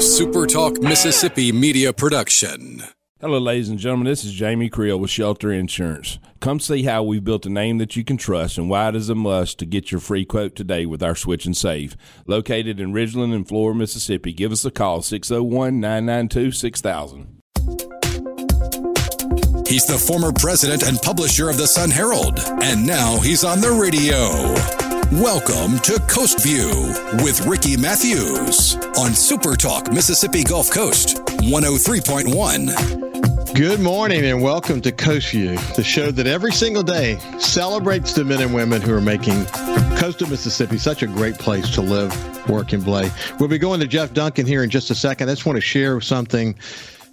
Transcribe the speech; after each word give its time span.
SuperTalk 0.00 0.82
Mississippi 0.82 1.52
media 1.52 1.92
production. 1.92 2.82
Hello, 3.20 3.38
ladies 3.38 3.68
and 3.68 3.78
gentlemen. 3.78 4.06
This 4.06 4.24
is 4.24 4.32
Jamie 4.32 4.70
Creel 4.70 4.98
with 4.98 5.10
Shelter 5.10 5.52
Insurance. 5.52 6.18
Come 6.40 6.58
see 6.58 6.84
how 6.84 7.02
we've 7.02 7.22
built 7.22 7.44
a 7.44 7.50
name 7.50 7.76
that 7.76 7.96
you 7.96 8.02
can 8.02 8.16
trust 8.16 8.56
and 8.56 8.70
why 8.70 8.88
it 8.88 8.96
is 8.96 9.10
a 9.10 9.14
must 9.14 9.58
to 9.58 9.66
get 9.66 9.92
your 9.92 10.00
free 10.00 10.24
quote 10.24 10.56
today 10.56 10.86
with 10.86 11.02
our 11.02 11.14
Switch 11.14 11.44
and 11.44 11.54
Save. 11.54 11.98
Located 12.26 12.80
in 12.80 12.94
Ridgeland 12.94 13.34
and 13.34 13.46
Flora, 13.46 13.74
Mississippi. 13.74 14.32
Give 14.32 14.52
us 14.52 14.64
a 14.64 14.70
call 14.70 15.02
601 15.02 15.78
992 15.78 16.52
6000. 16.52 17.42
He's 19.68 19.86
the 19.86 20.02
former 20.02 20.32
president 20.32 20.82
and 20.82 20.96
publisher 21.02 21.50
of 21.50 21.58
the 21.58 21.66
Sun 21.66 21.90
Herald, 21.90 22.38
and 22.62 22.86
now 22.86 23.18
he's 23.18 23.44
on 23.44 23.60
the 23.60 23.70
radio. 23.70 24.89
Welcome 25.12 25.78
to 25.80 26.00
Coast 26.06 26.40
View 26.44 26.68
with 27.24 27.44
Ricky 27.44 27.76
Mathews 27.76 28.76
on 28.96 29.12
Super 29.12 29.56
Talk 29.56 29.92
Mississippi 29.92 30.44
Gulf 30.44 30.70
Coast 30.70 31.16
103.1. 31.16 33.52
Good 33.52 33.80
morning 33.80 34.26
and 34.26 34.40
welcome 34.40 34.80
to 34.82 34.92
Coast 34.92 35.32
View, 35.32 35.58
the 35.74 35.82
show 35.82 36.12
that 36.12 36.28
every 36.28 36.52
single 36.52 36.84
day 36.84 37.18
celebrates 37.40 38.12
the 38.12 38.24
men 38.24 38.40
and 38.40 38.54
women 38.54 38.80
who 38.80 38.94
are 38.94 39.00
making 39.00 39.46
coastal 39.96 40.28
Mississippi 40.28 40.78
such 40.78 41.02
a 41.02 41.08
great 41.08 41.34
place 41.34 41.68
to 41.70 41.80
live, 41.80 42.48
work, 42.48 42.72
and 42.72 42.84
play. 42.84 43.10
We'll 43.40 43.48
be 43.48 43.58
going 43.58 43.80
to 43.80 43.88
Jeff 43.88 44.12
Duncan 44.12 44.46
here 44.46 44.62
in 44.62 44.70
just 44.70 44.92
a 44.92 44.94
second. 44.94 45.28
I 45.28 45.32
just 45.32 45.44
want 45.44 45.56
to 45.56 45.60
share 45.60 46.00
something 46.00 46.54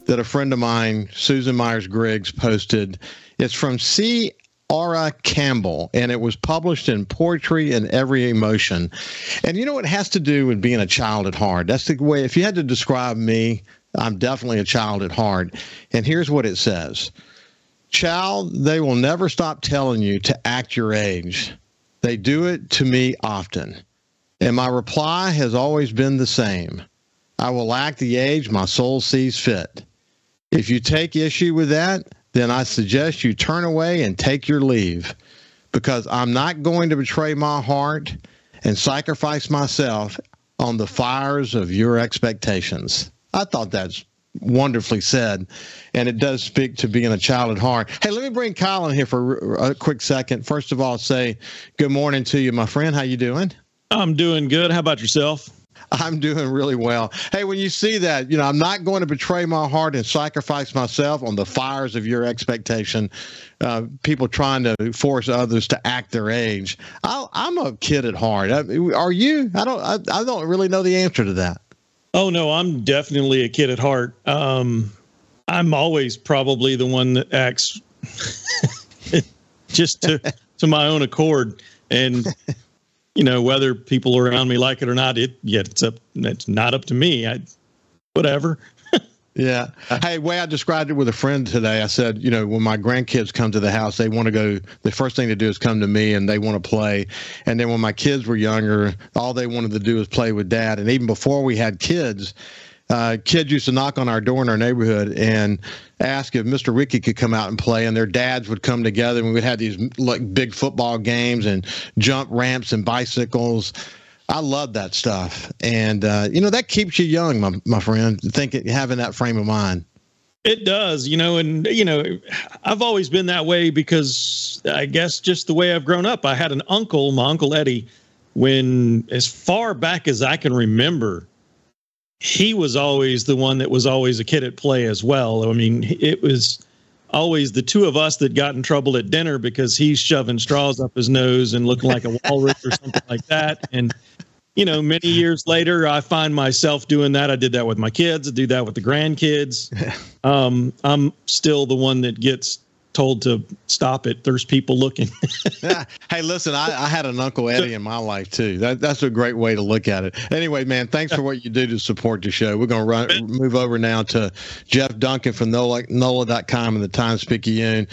that 0.05 0.19
a 0.19 0.23
friend 0.23 0.53
of 0.53 0.59
mine, 0.59 1.09
Susan 1.13 1.55
Myers 1.55 1.87
Griggs, 1.87 2.31
posted. 2.31 2.99
It's 3.39 3.55
from 3.55 3.79
C. 3.79 4.33
Aura 4.69 5.13
Campbell, 5.23 5.89
and 5.93 6.11
it 6.11 6.19
was 6.19 6.35
published 6.35 6.89
in 6.89 7.05
Poetry 7.05 7.73
and 7.73 7.87
Every 7.87 8.29
Emotion. 8.29 8.91
And 9.43 9.55
you 9.55 9.65
know, 9.65 9.79
it 9.79 9.85
has 9.85 10.09
to 10.09 10.19
do 10.19 10.45
with 10.45 10.61
being 10.61 10.79
a 10.79 10.85
child 10.85 11.25
at 11.25 11.35
heart. 11.35 11.67
That's 11.67 11.85
the 11.85 11.95
way, 11.95 12.23
if 12.23 12.35
you 12.35 12.43
had 12.43 12.55
to 12.55 12.63
describe 12.63 13.15
me, 13.17 13.63
I'm 13.97 14.17
definitely 14.17 14.59
a 14.59 14.65
child 14.65 15.03
at 15.03 15.11
heart. 15.11 15.55
And 15.91 16.05
here's 16.05 16.29
what 16.29 16.45
it 16.45 16.57
says 16.57 17.11
Child, 17.89 18.53
they 18.53 18.79
will 18.79 18.95
never 18.95 19.29
stop 19.29 19.61
telling 19.61 20.01
you 20.01 20.19
to 20.19 20.47
act 20.47 20.75
your 20.75 20.93
age. 20.93 21.53
They 22.01 22.17
do 22.17 22.45
it 22.47 22.69
to 22.71 22.85
me 22.85 23.15
often. 23.23 23.77
And 24.39 24.55
my 24.55 24.67
reply 24.67 25.31
has 25.31 25.55
always 25.55 25.91
been 25.91 26.17
the 26.17 26.27
same 26.27 26.83
I 27.39 27.51
will 27.51 27.73
act 27.73 27.99
the 27.99 28.17
age 28.17 28.49
my 28.49 28.65
soul 28.65 28.99
sees 28.99 29.37
fit. 29.37 29.85
If 30.51 30.69
you 30.69 30.79
take 30.79 31.15
issue 31.15 31.53
with 31.53 31.69
that, 31.69 32.07
then 32.37 32.51
I 32.51 32.63
suggest 32.63 33.23
you 33.23 33.33
turn 33.33 33.63
away 33.63 34.03
and 34.03 34.17
take 34.17 34.47
your 34.47 34.61
leave 34.61 35.15
because 35.71 36.07
I'm 36.07 36.33
not 36.33 36.61
going 36.61 36.89
to 36.91 36.95
betray 36.95 37.33
my 37.33 37.61
heart 37.61 38.15
and 38.63 38.77
sacrifice 38.77 39.49
myself 39.49 40.19
on 40.59 40.77
the 40.77 40.87
fires 40.87 41.55
of 41.55 41.71
your 41.71 41.97
expectations. 41.97 43.11
I 43.33 43.43
thought 43.43 43.71
that's 43.71 44.05
wonderfully 44.39 45.01
said, 45.01 45.47
and 45.93 46.07
it 46.07 46.17
does 46.17 46.43
speak 46.43 46.77
to 46.77 46.87
being 46.87 47.11
a 47.11 47.17
child 47.17 47.51
at 47.51 47.57
heart. 47.57 47.89
Hey, 48.01 48.11
let 48.11 48.23
me 48.23 48.29
bring 48.29 48.53
Kyle 48.53 48.87
in 48.87 48.95
here 48.95 49.05
for 49.05 49.55
a 49.55 49.73
quick 49.73 50.01
second. 50.01 50.45
First 50.45 50.71
of 50.71 50.79
all, 50.79 50.97
say 50.97 51.37
good 51.77 51.91
morning 51.91 52.23
to 52.25 52.39
you, 52.39 52.51
my 52.51 52.65
friend. 52.65 52.95
How 52.95 53.01
you 53.01 53.17
doing? 53.17 53.51
I'm 53.89 54.15
doing 54.15 54.47
good. 54.47 54.71
How 54.71 54.79
about 54.79 55.01
yourself? 55.01 55.49
I'm 55.91 56.19
doing 56.19 56.49
really 56.49 56.75
well. 56.75 57.11
Hey, 57.31 57.43
when 57.43 57.57
you 57.57 57.69
see 57.69 57.97
that, 57.99 58.29
you 58.29 58.37
know, 58.37 58.43
I'm 58.43 58.57
not 58.57 58.83
going 58.83 59.01
to 59.01 59.05
betray 59.05 59.45
my 59.45 59.67
heart 59.67 59.95
and 59.95 60.05
sacrifice 60.05 60.75
myself 60.75 61.23
on 61.23 61.35
the 61.35 61.45
fires 61.45 61.95
of 61.95 62.05
your 62.05 62.23
expectation. 62.25 63.09
Uh, 63.61 63.83
people 64.03 64.27
trying 64.27 64.63
to 64.63 64.93
force 64.93 65.29
others 65.29 65.67
to 65.69 65.87
act 65.87 66.11
their 66.11 66.29
age. 66.29 66.77
I, 67.03 67.27
am 67.33 67.57
a 67.57 67.73
kid 67.77 68.05
at 68.05 68.15
heart. 68.15 68.51
Are 68.51 69.11
you? 69.11 69.49
I 69.55 69.65
don't. 69.65 69.79
I, 69.79 69.97
I, 70.11 70.23
don't 70.23 70.47
really 70.47 70.67
know 70.67 70.83
the 70.83 70.95
answer 70.95 71.23
to 71.23 71.33
that. 71.33 71.61
Oh 72.13 72.29
no, 72.29 72.51
I'm 72.51 72.83
definitely 72.83 73.43
a 73.43 73.49
kid 73.49 73.69
at 73.69 73.79
heart. 73.79 74.15
Um, 74.27 74.91
I'm 75.47 75.73
always 75.73 76.17
probably 76.17 76.75
the 76.75 76.85
one 76.85 77.13
that 77.13 77.33
acts 77.33 77.81
just 79.69 80.01
to 80.03 80.33
to 80.57 80.67
my 80.67 80.85
own 80.85 81.01
accord 81.01 81.61
and 81.89 82.27
you 83.17 83.23
know, 83.23 83.41
whether 83.41 83.73
people 83.73 84.15
around 84.15 84.47
me 84.47 84.59
like 84.59 84.83
it 84.83 84.87
or 84.87 84.93
not, 84.93 85.17
it 85.17 85.39
yet 85.41 85.67
it's 85.67 85.81
up. 85.81 85.95
It's 86.13 86.47
not 86.47 86.75
up 86.75 86.85
to 86.85 86.93
me. 86.93 87.25
I, 87.25 87.41
whatever. 88.13 88.59
yeah. 89.33 89.71
Hey, 90.03 90.19
way 90.19 90.39
I 90.39 90.45
described 90.45 90.91
it 90.91 90.93
with 90.93 91.07
a 91.07 91.13
friend 91.13 91.47
today. 91.47 91.81
I 91.81 91.87
said, 91.87 92.21
you 92.23 92.29
know, 92.29 92.45
when 92.45 92.61
my 92.61 92.77
grandkids 92.77 93.33
come 93.33 93.51
to 93.53 93.59
the 93.59 93.71
house, 93.71 93.97
they 93.97 94.07
want 94.07 94.27
to 94.27 94.31
go. 94.31 94.59
The 94.83 94.91
first 94.91 95.15
thing 95.15 95.29
to 95.29 95.35
do 95.35 95.49
is 95.49 95.57
come 95.57 95.79
to 95.79 95.87
me, 95.87 96.13
and 96.13 96.29
they 96.29 96.37
want 96.37 96.63
to 96.63 96.69
play. 96.69 97.07
And 97.47 97.59
then 97.59 97.69
when 97.69 97.81
my 97.81 97.91
kids 97.91 98.27
were 98.27 98.35
younger, 98.35 98.93
all 99.15 99.33
they 99.33 99.47
wanted 99.47 99.71
to 99.71 99.79
do 99.79 99.95
was 99.95 100.07
play 100.07 100.31
with 100.31 100.47
dad. 100.47 100.77
And 100.77 100.87
even 100.87 101.07
before 101.07 101.43
we 101.43 101.57
had 101.57 101.79
kids, 101.79 102.35
uh, 102.89 103.17
kids 103.25 103.51
used 103.51 103.65
to 103.65 103.71
knock 103.71 103.97
on 103.97 104.07
our 104.07 104.21
door 104.21 104.41
in 104.41 104.49
our 104.49 104.57
neighborhood 104.57 105.17
and 105.17 105.59
ask 105.99 106.35
if 106.35 106.45
Mr. 106.45 106.75
Ricky 106.75 106.99
could 106.99 107.15
come 107.15 107.33
out 107.33 107.49
and 107.49 107.57
play, 107.57 107.85
and 107.85 107.97
their 107.97 108.05
dads 108.05 108.47
would 108.49 108.61
come 108.61 108.83
together, 108.83 109.19
and 109.19 109.27
we 109.27 109.33
would 109.33 109.43
have 109.43 109.59
these 109.59 109.77
like 109.97 110.33
big 110.33 110.53
football 110.53 110.97
games 110.97 111.45
and 111.45 111.65
jump 111.97 112.29
ramps 112.31 112.71
and 112.71 112.85
bicycles. 112.85 113.73
I 114.29 114.39
love 114.39 114.73
that 114.73 114.93
stuff, 114.93 115.51
and 115.61 116.03
uh, 116.03 116.29
you 116.31 116.41
know 116.41 116.49
that 116.49 116.67
keeps 116.67 116.99
you 116.99 117.05
young, 117.05 117.39
my 117.39 117.51
my 117.65 117.79
friend. 117.79 118.19
Thinking 118.21 118.67
having 118.67 118.97
that 118.97 119.15
frame 119.15 119.37
of 119.37 119.45
mind. 119.45 119.85
It 120.43 120.63
does, 120.63 121.09
you 121.09 121.17
know, 121.17 121.37
and 121.37 121.67
you 121.67 121.83
know, 121.83 122.03
I've 122.63 122.81
always 122.81 123.09
been 123.09 123.25
that 123.25 123.45
way 123.45 123.69
because 123.69 124.61
I 124.65 124.85
guess 124.85 125.19
just 125.19 125.47
the 125.47 125.53
way 125.53 125.73
I've 125.73 125.83
grown 125.83 126.05
up. 126.05 126.25
I 126.25 126.35
had 126.35 126.53
an 126.53 126.61
uncle, 126.69 127.11
my 127.11 127.29
uncle 127.29 127.53
Eddie, 127.53 127.85
when 128.33 129.05
as 129.11 129.27
far 129.27 129.73
back 129.73 130.07
as 130.07 130.21
I 130.21 130.37
can 130.37 130.53
remember, 130.53 131.27
he 132.19 132.53
was 132.53 132.75
always 132.75 133.25
the 133.25 133.35
one 133.35 133.57
that 133.59 133.69
was 133.69 133.85
always 133.85 134.19
a 134.19 134.23
kid 134.23 134.43
at 134.43 134.57
play 134.57 134.85
as 134.85 135.03
well. 135.03 135.49
I 135.49 135.53
mean, 135.53 135.83
it 135.83 136.21
was 136.21 136.65
always 137.11 137.51
the 137.51 137.61
two 137.61 137.85
of 137.85 137.95
us 137.95 138.17
that 138.17 138.33
got 138.33 138.55
in 138.55 138.63
trouble 138.63 138.97
at 138.97 139.09
dinner 139.09 139.37
because 139.37 139.77
he's 139.77 139.99
shoving 139.99 140.39
straws 140.39 140.79
up 140.79 140.95
his 140.95 141.09
nose 141.09 141.53
and 141.53 141.65
looking 141.65 141.89
like 141.89 142.05
a 142.05 142.17
walrus 142.25 142.65
or 142.65 142.71
something 142.71 143.01
like 143.09 143.25
that. 143.27 143.67
And 143.71 143.93
you 144.55 144.65
know, 144.65 144.81
many 144.81 145.07
years 145.07 145.45
later, 145.45 145.87
I 145.87 146.01
find 146.01 146.33
myself 146.33 146.87
doing 146.87 147.11
that. 147.11 147.29
I 147.29 147.35
did 147.35 147.51
that 147.51 147.67
with 147.67 147.77
my 147.77 147.91
kids. 147.91 148.27
I 148.27 148.31
do 148.31 148.47
that 148.47 148.65
with 148.65 148.75
the 148.75 148.81
grandkids. 148.81 149.71
Um, 150.23 150.73
I'm 150.83 151.13
still 151.25 151.65
the 151.65 151.75
one 151.75 152.01
that 152.01 152.19
gets 152.19 152.59
told 152.97 153.21
to 153.21 153.45
stop 153.67 154.07
it. 154.07 154.23
There's 154.23 154.43
people 154.43 154.75
looking. 154.75 155.07
hey, 156.09 156.23
listen, 156.23 156.55
I, 156.55 156.65
I, 156.65 156.87
had 156.87 157.05
an 157.05 157.19
Uncle 157.19 157.47
Eddie 157.47 157.75
in 157.75 157.83
my 157.83 157.97
life 157.97 158.31
too. 158.31 158.57
That, 158.57 158.79
that's 158.79 159.03
a 159.03 159.09
great 159.11 159.37
way 159.37 159.53
to 159.53 159.61
look 159.61 159.87
at 159.87 160.03
it. 160.03 160.15
Anyway, 160.31 160.65
man, 160.65 160.87
thanks 160.87 161.13
for 161.13 161.21
what 161.21 161.45
you 161.45 161.51
do 161.51 161.67
to 161.67 161.77
support 161.77 162.23
the 162.23 162.31
show. 162.31 162.57
We're 162.57 162.65
going 162.65 162.81
to 162.81 162.89
run 162.89 163.27
move 163.27 163.53
over 163.53 163.77
now 163.77 164.01
to 164.01 164.31
Jeff 164.65 164.97
Duncan 164.97 165.33
from 165.33 165.51
NOLA, 165.51 165.83
NOLA.com 165.89 166.75
and 166.75 166.83
the 166.83 166.87
Times 166.87 167.23
Picayune. 167.23 167.87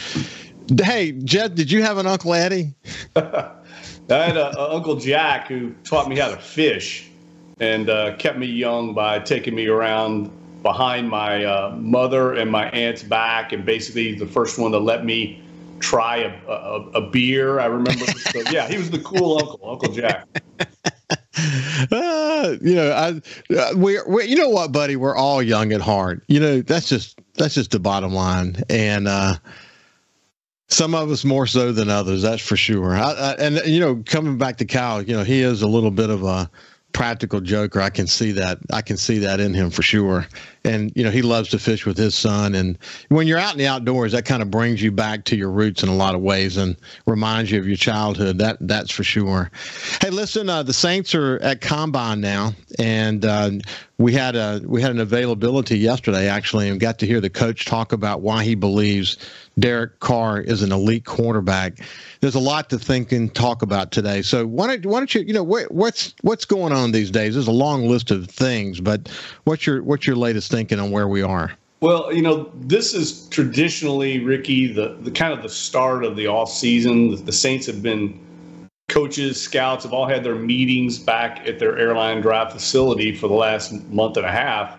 Hey, 0.82 1.12
Jeff, 1.12 1.54
did 1.54 1.70
you 1.70 1.82
have 1.82 1.98
an 1.98 2.06
Uncle 2.06 2.32
Eddie? 2.32 2.74
I 3.16 3.52
had 4.08 4.38
a, 4.38 4.58
a, 4.58 4.74
Uncle 4.74 4.96
Jack 4.96 5.48
who 5.48 5.74
taught 5.84 6.08
me 6.08 6.18
how 6.18 6.30
to 6.30 6.38
fish 6.38 7.10
and 7.60 7.90
uh, 7.90 8.16
kept 8.16 8.38
me 8.38 8.46
young 8.46 8.94
by 8.94 9.18
taking 9.18 9.54
me 9.54 9.66
around 9.66 10.30
behind 10.64 11.08
my 11.08 11.44
uh, 11.44 11.76
mother 11.78 12.32
and 12.32 12.50
my 12.50 12.68
aunt's 12.70 13.04
back, 13.04 13.52
and 13.52 13.64
basically 13.64 14.16
the 14.16 14.26
first 14.26 14.58
one 14.58 14.72
to 14.72 14.78
let 14.78 15.04
me 15.04 15.40
try 15.78 16.16
a, 16.16 16.50
a, 16.50 16.90
a 16.94 17.10
beer. 17.10 17.60
I 17.60 17.66
remember. 17.66 18.06
so 18.32 18.40
yeah, 18.50 18.66
he 18.66 18.76
was 18.76 18.90
the 18.90 18.98
cool 18.98 19.38
uncle, 19.38 19.60
Uncle 19.70 19.92
Jack. 19.92 20.26
Uh, 21.90 22.56
you 22.62 22.74
know, 22.76 22.92
I 22.92 23.54
uh, 23.54 23.72
we're, 23.74 24.08
we 24.08 24.24
you 24.24 24.36
know 24.36 24.48
what, 24.48 24.70
buddy, 24.70 24.94
we're 24.94 25.16
all 25.16 25.42
young 25.42 25.72
at 25.72 25.80
heart. 25.80 26.22
You 26.28 26.38
know, 26.38 26.60
that's 26.60 26.88
just 26.88 27.20
that's 27.34 27.54
just 27.54 27.72
the 27.72 27.80
bottom 27.80 28.14
line, 28.14 28.56
and 28.70 29.08
uh, 29.08 29.34
some 30.68 30.94
of 30.94 31.10
us 31.10 31.24
more 31.24 31.46
so 31.46 31.72
than 31.72 31.90
others. 31.90 32.22
That's 32.22 32.40
for 32.40 32.56
sure. 32.56 32.96
I, 32.96 33.12
I, 33.12 33.32
and 33.34 33.60
you 33.66 33.80
know, 33.80 34.02
coming 34.06 34.38
back 34.38 34.56
to 34.58 34.64
Kyle, 34.64 35.02
you 35.02 35.14
know, 35.14 35.24
he 35.24 35.42
is 35.42 35.60
a 35.60 35.66
little 35.66 35.90
bit 35.90 36.08
of 36.08 36.22
a 36.22 36.48
practical 36.92 37.40
joker. 37.40 37.80
I 37.80 37.90
can 37.90 38.06
see 38.06 38.32
that. 38.32 38.58
I 38.72 38.80
can 38.80 38.96
see 38.96 39.18
that 39.18 39.40
in 39.40 39.52
him 39.52 39.70
for 39.70 39.82
sure. 39.82 40.26
And 40.64 40.92
you 40.94 41.04
know, 41.04 41.10
he 41.10 41.22
loves 41.22 41.50
to 41.50 41.58
fish 41.58 41.84
with 41.86 41.96
his 41.96 42.14
son. 42.14 42.54
And 42.54 42.78
when 43.08 43.26
you're 43.26 43.38
out 43.38 43.52
in 43.52 43.58
the 43.58 43.66
outdoors, 43.66 44.12
that 44.12 44.24
kind 44.24 44.42
of 44.42 44.50
brings 44.50 44.82
you 44.82 44.90
back 44.90 45.24
to 45.26 45.36
your 45.36 45.50
roots 45.50 45.82
in 45.82 45.88
a 45.88 45.94
lot 45.94 46.14
of 46.14 46.20
ways 46.20 46.56
and 46.56 46.76
reminds 47.06 47.50
you 47.50 47.58
of 47.58 47.66
your 47.66 47.76
childhood. 47.76 48.38
That 48.38 48.56
that's 48.60 48.90
for 48.90 49.04
sure. 49.04 49.50
Hey, 50.00 50.10
listen, 50.10 50.48
uh, 50.48 50.62
the 50.62 50.72
Saints 50.72 51.14
are 51.14 51.38
at 51.42 51.60
combine 51.60 52.20
now, 52.20 52.52
and 52.78 53.24
uh, 53.24 53.50
we 53.98 54.12
had 54.12 54.34
a 54.34 54.60
we 54.64 54.82
had 54.82 54.90
an 54.90 55.00
availability 55.00 55.78
yesterday 55.78 56.28
actually, 56.28 56.68
and 56.68 56.80
got 56.80 56.98
to 56.98 57.06
hear 57.06 57.20
the 57.20 57.30
coach 57.30 57.64
talk 57.64 57.92
about 57.92 58.22
why 58.22 58.42
he 58.42 58.54
believes 58.54 59.16
Derek 59.58 60.00
Carr 60.00 60.40
is 60.40 60.62
an 60.62 60.72
elite 60.72 61.04
quarterback. 61.04 61.78
There's 62.20 62.34
a 62.34 62.40
lot 62.40 62.70
to 62.70 62.78
think 62.78 63.12
and 63.12 63.32
talk 63.32 63.62
about 63.62 63.92
today. 63.92 64.22
So 64.22 64.46
why 64.46 64.66
don't 64.66 64.86
why 64.86 64.98
don't 64.98 65.14
you 65.14 65.22
you 65.22 65.32
know 65.32 65.44
what's 65.44 66.14
what's 66.22 66.44
going 66.44 66.72
on 66.72 66.90
these 66.90 67.10
days? 67.10 67.34
There's 67.34 67.46
a 67.46 67.52
long 67.52 67.86
list 67.86 68.10
of 68.10 68.26
things, 68.26 68.80
but 68.80 69.08
what's 69.44 69.66
your 69.66 69.82
what's 69.82 70.06
your 70.06 70.16
latest 70.16 70.50
thinking 70.54 70.78
on 70.78 70.90
where 70.90 71.08
we 71.08 71.22
are? 71.22 71.52
Well, 71.80 72.12
you 72.12 72.22
know, 72.22 72.50
this 72.54 72.94
is 72.94 73.28
traditionally 73.28 74.20
Ricky 74.20 74.72
the 74.72 74.96
the 75.02 75.10
kind 75.10 75.32
of 75.32 75.42
the 75.42 75.48
start 75.48 76.04
of 76.04 76.16
the 76.16 76.26
off 76.26 76.50
season. 76.50 77.10
The, 77.10 77.16
the 77.16 77.32
Saints 77.32 77.66
have 77.66 77.82
been 77.82 78.18
coaches, 78.88 79.40
scouts 79.40 79.84
have 79.84 79.92
all 79.92 80.06
had 80.06 80.22
their 80.22 80.36
meetings 80.36 80.98
back 80.98 81.46
at 81.46 81.58
their 81.58 81.76
airline 81.78 82.20
drive 82.20 82.52
facility 82.52 83.14
for 83.14 83.28
the 83.28 83.34
last 83.34 83.72
month 83.90 84.16
and 84.16 84.26
a 84.26 84.30
half 84.30 84.78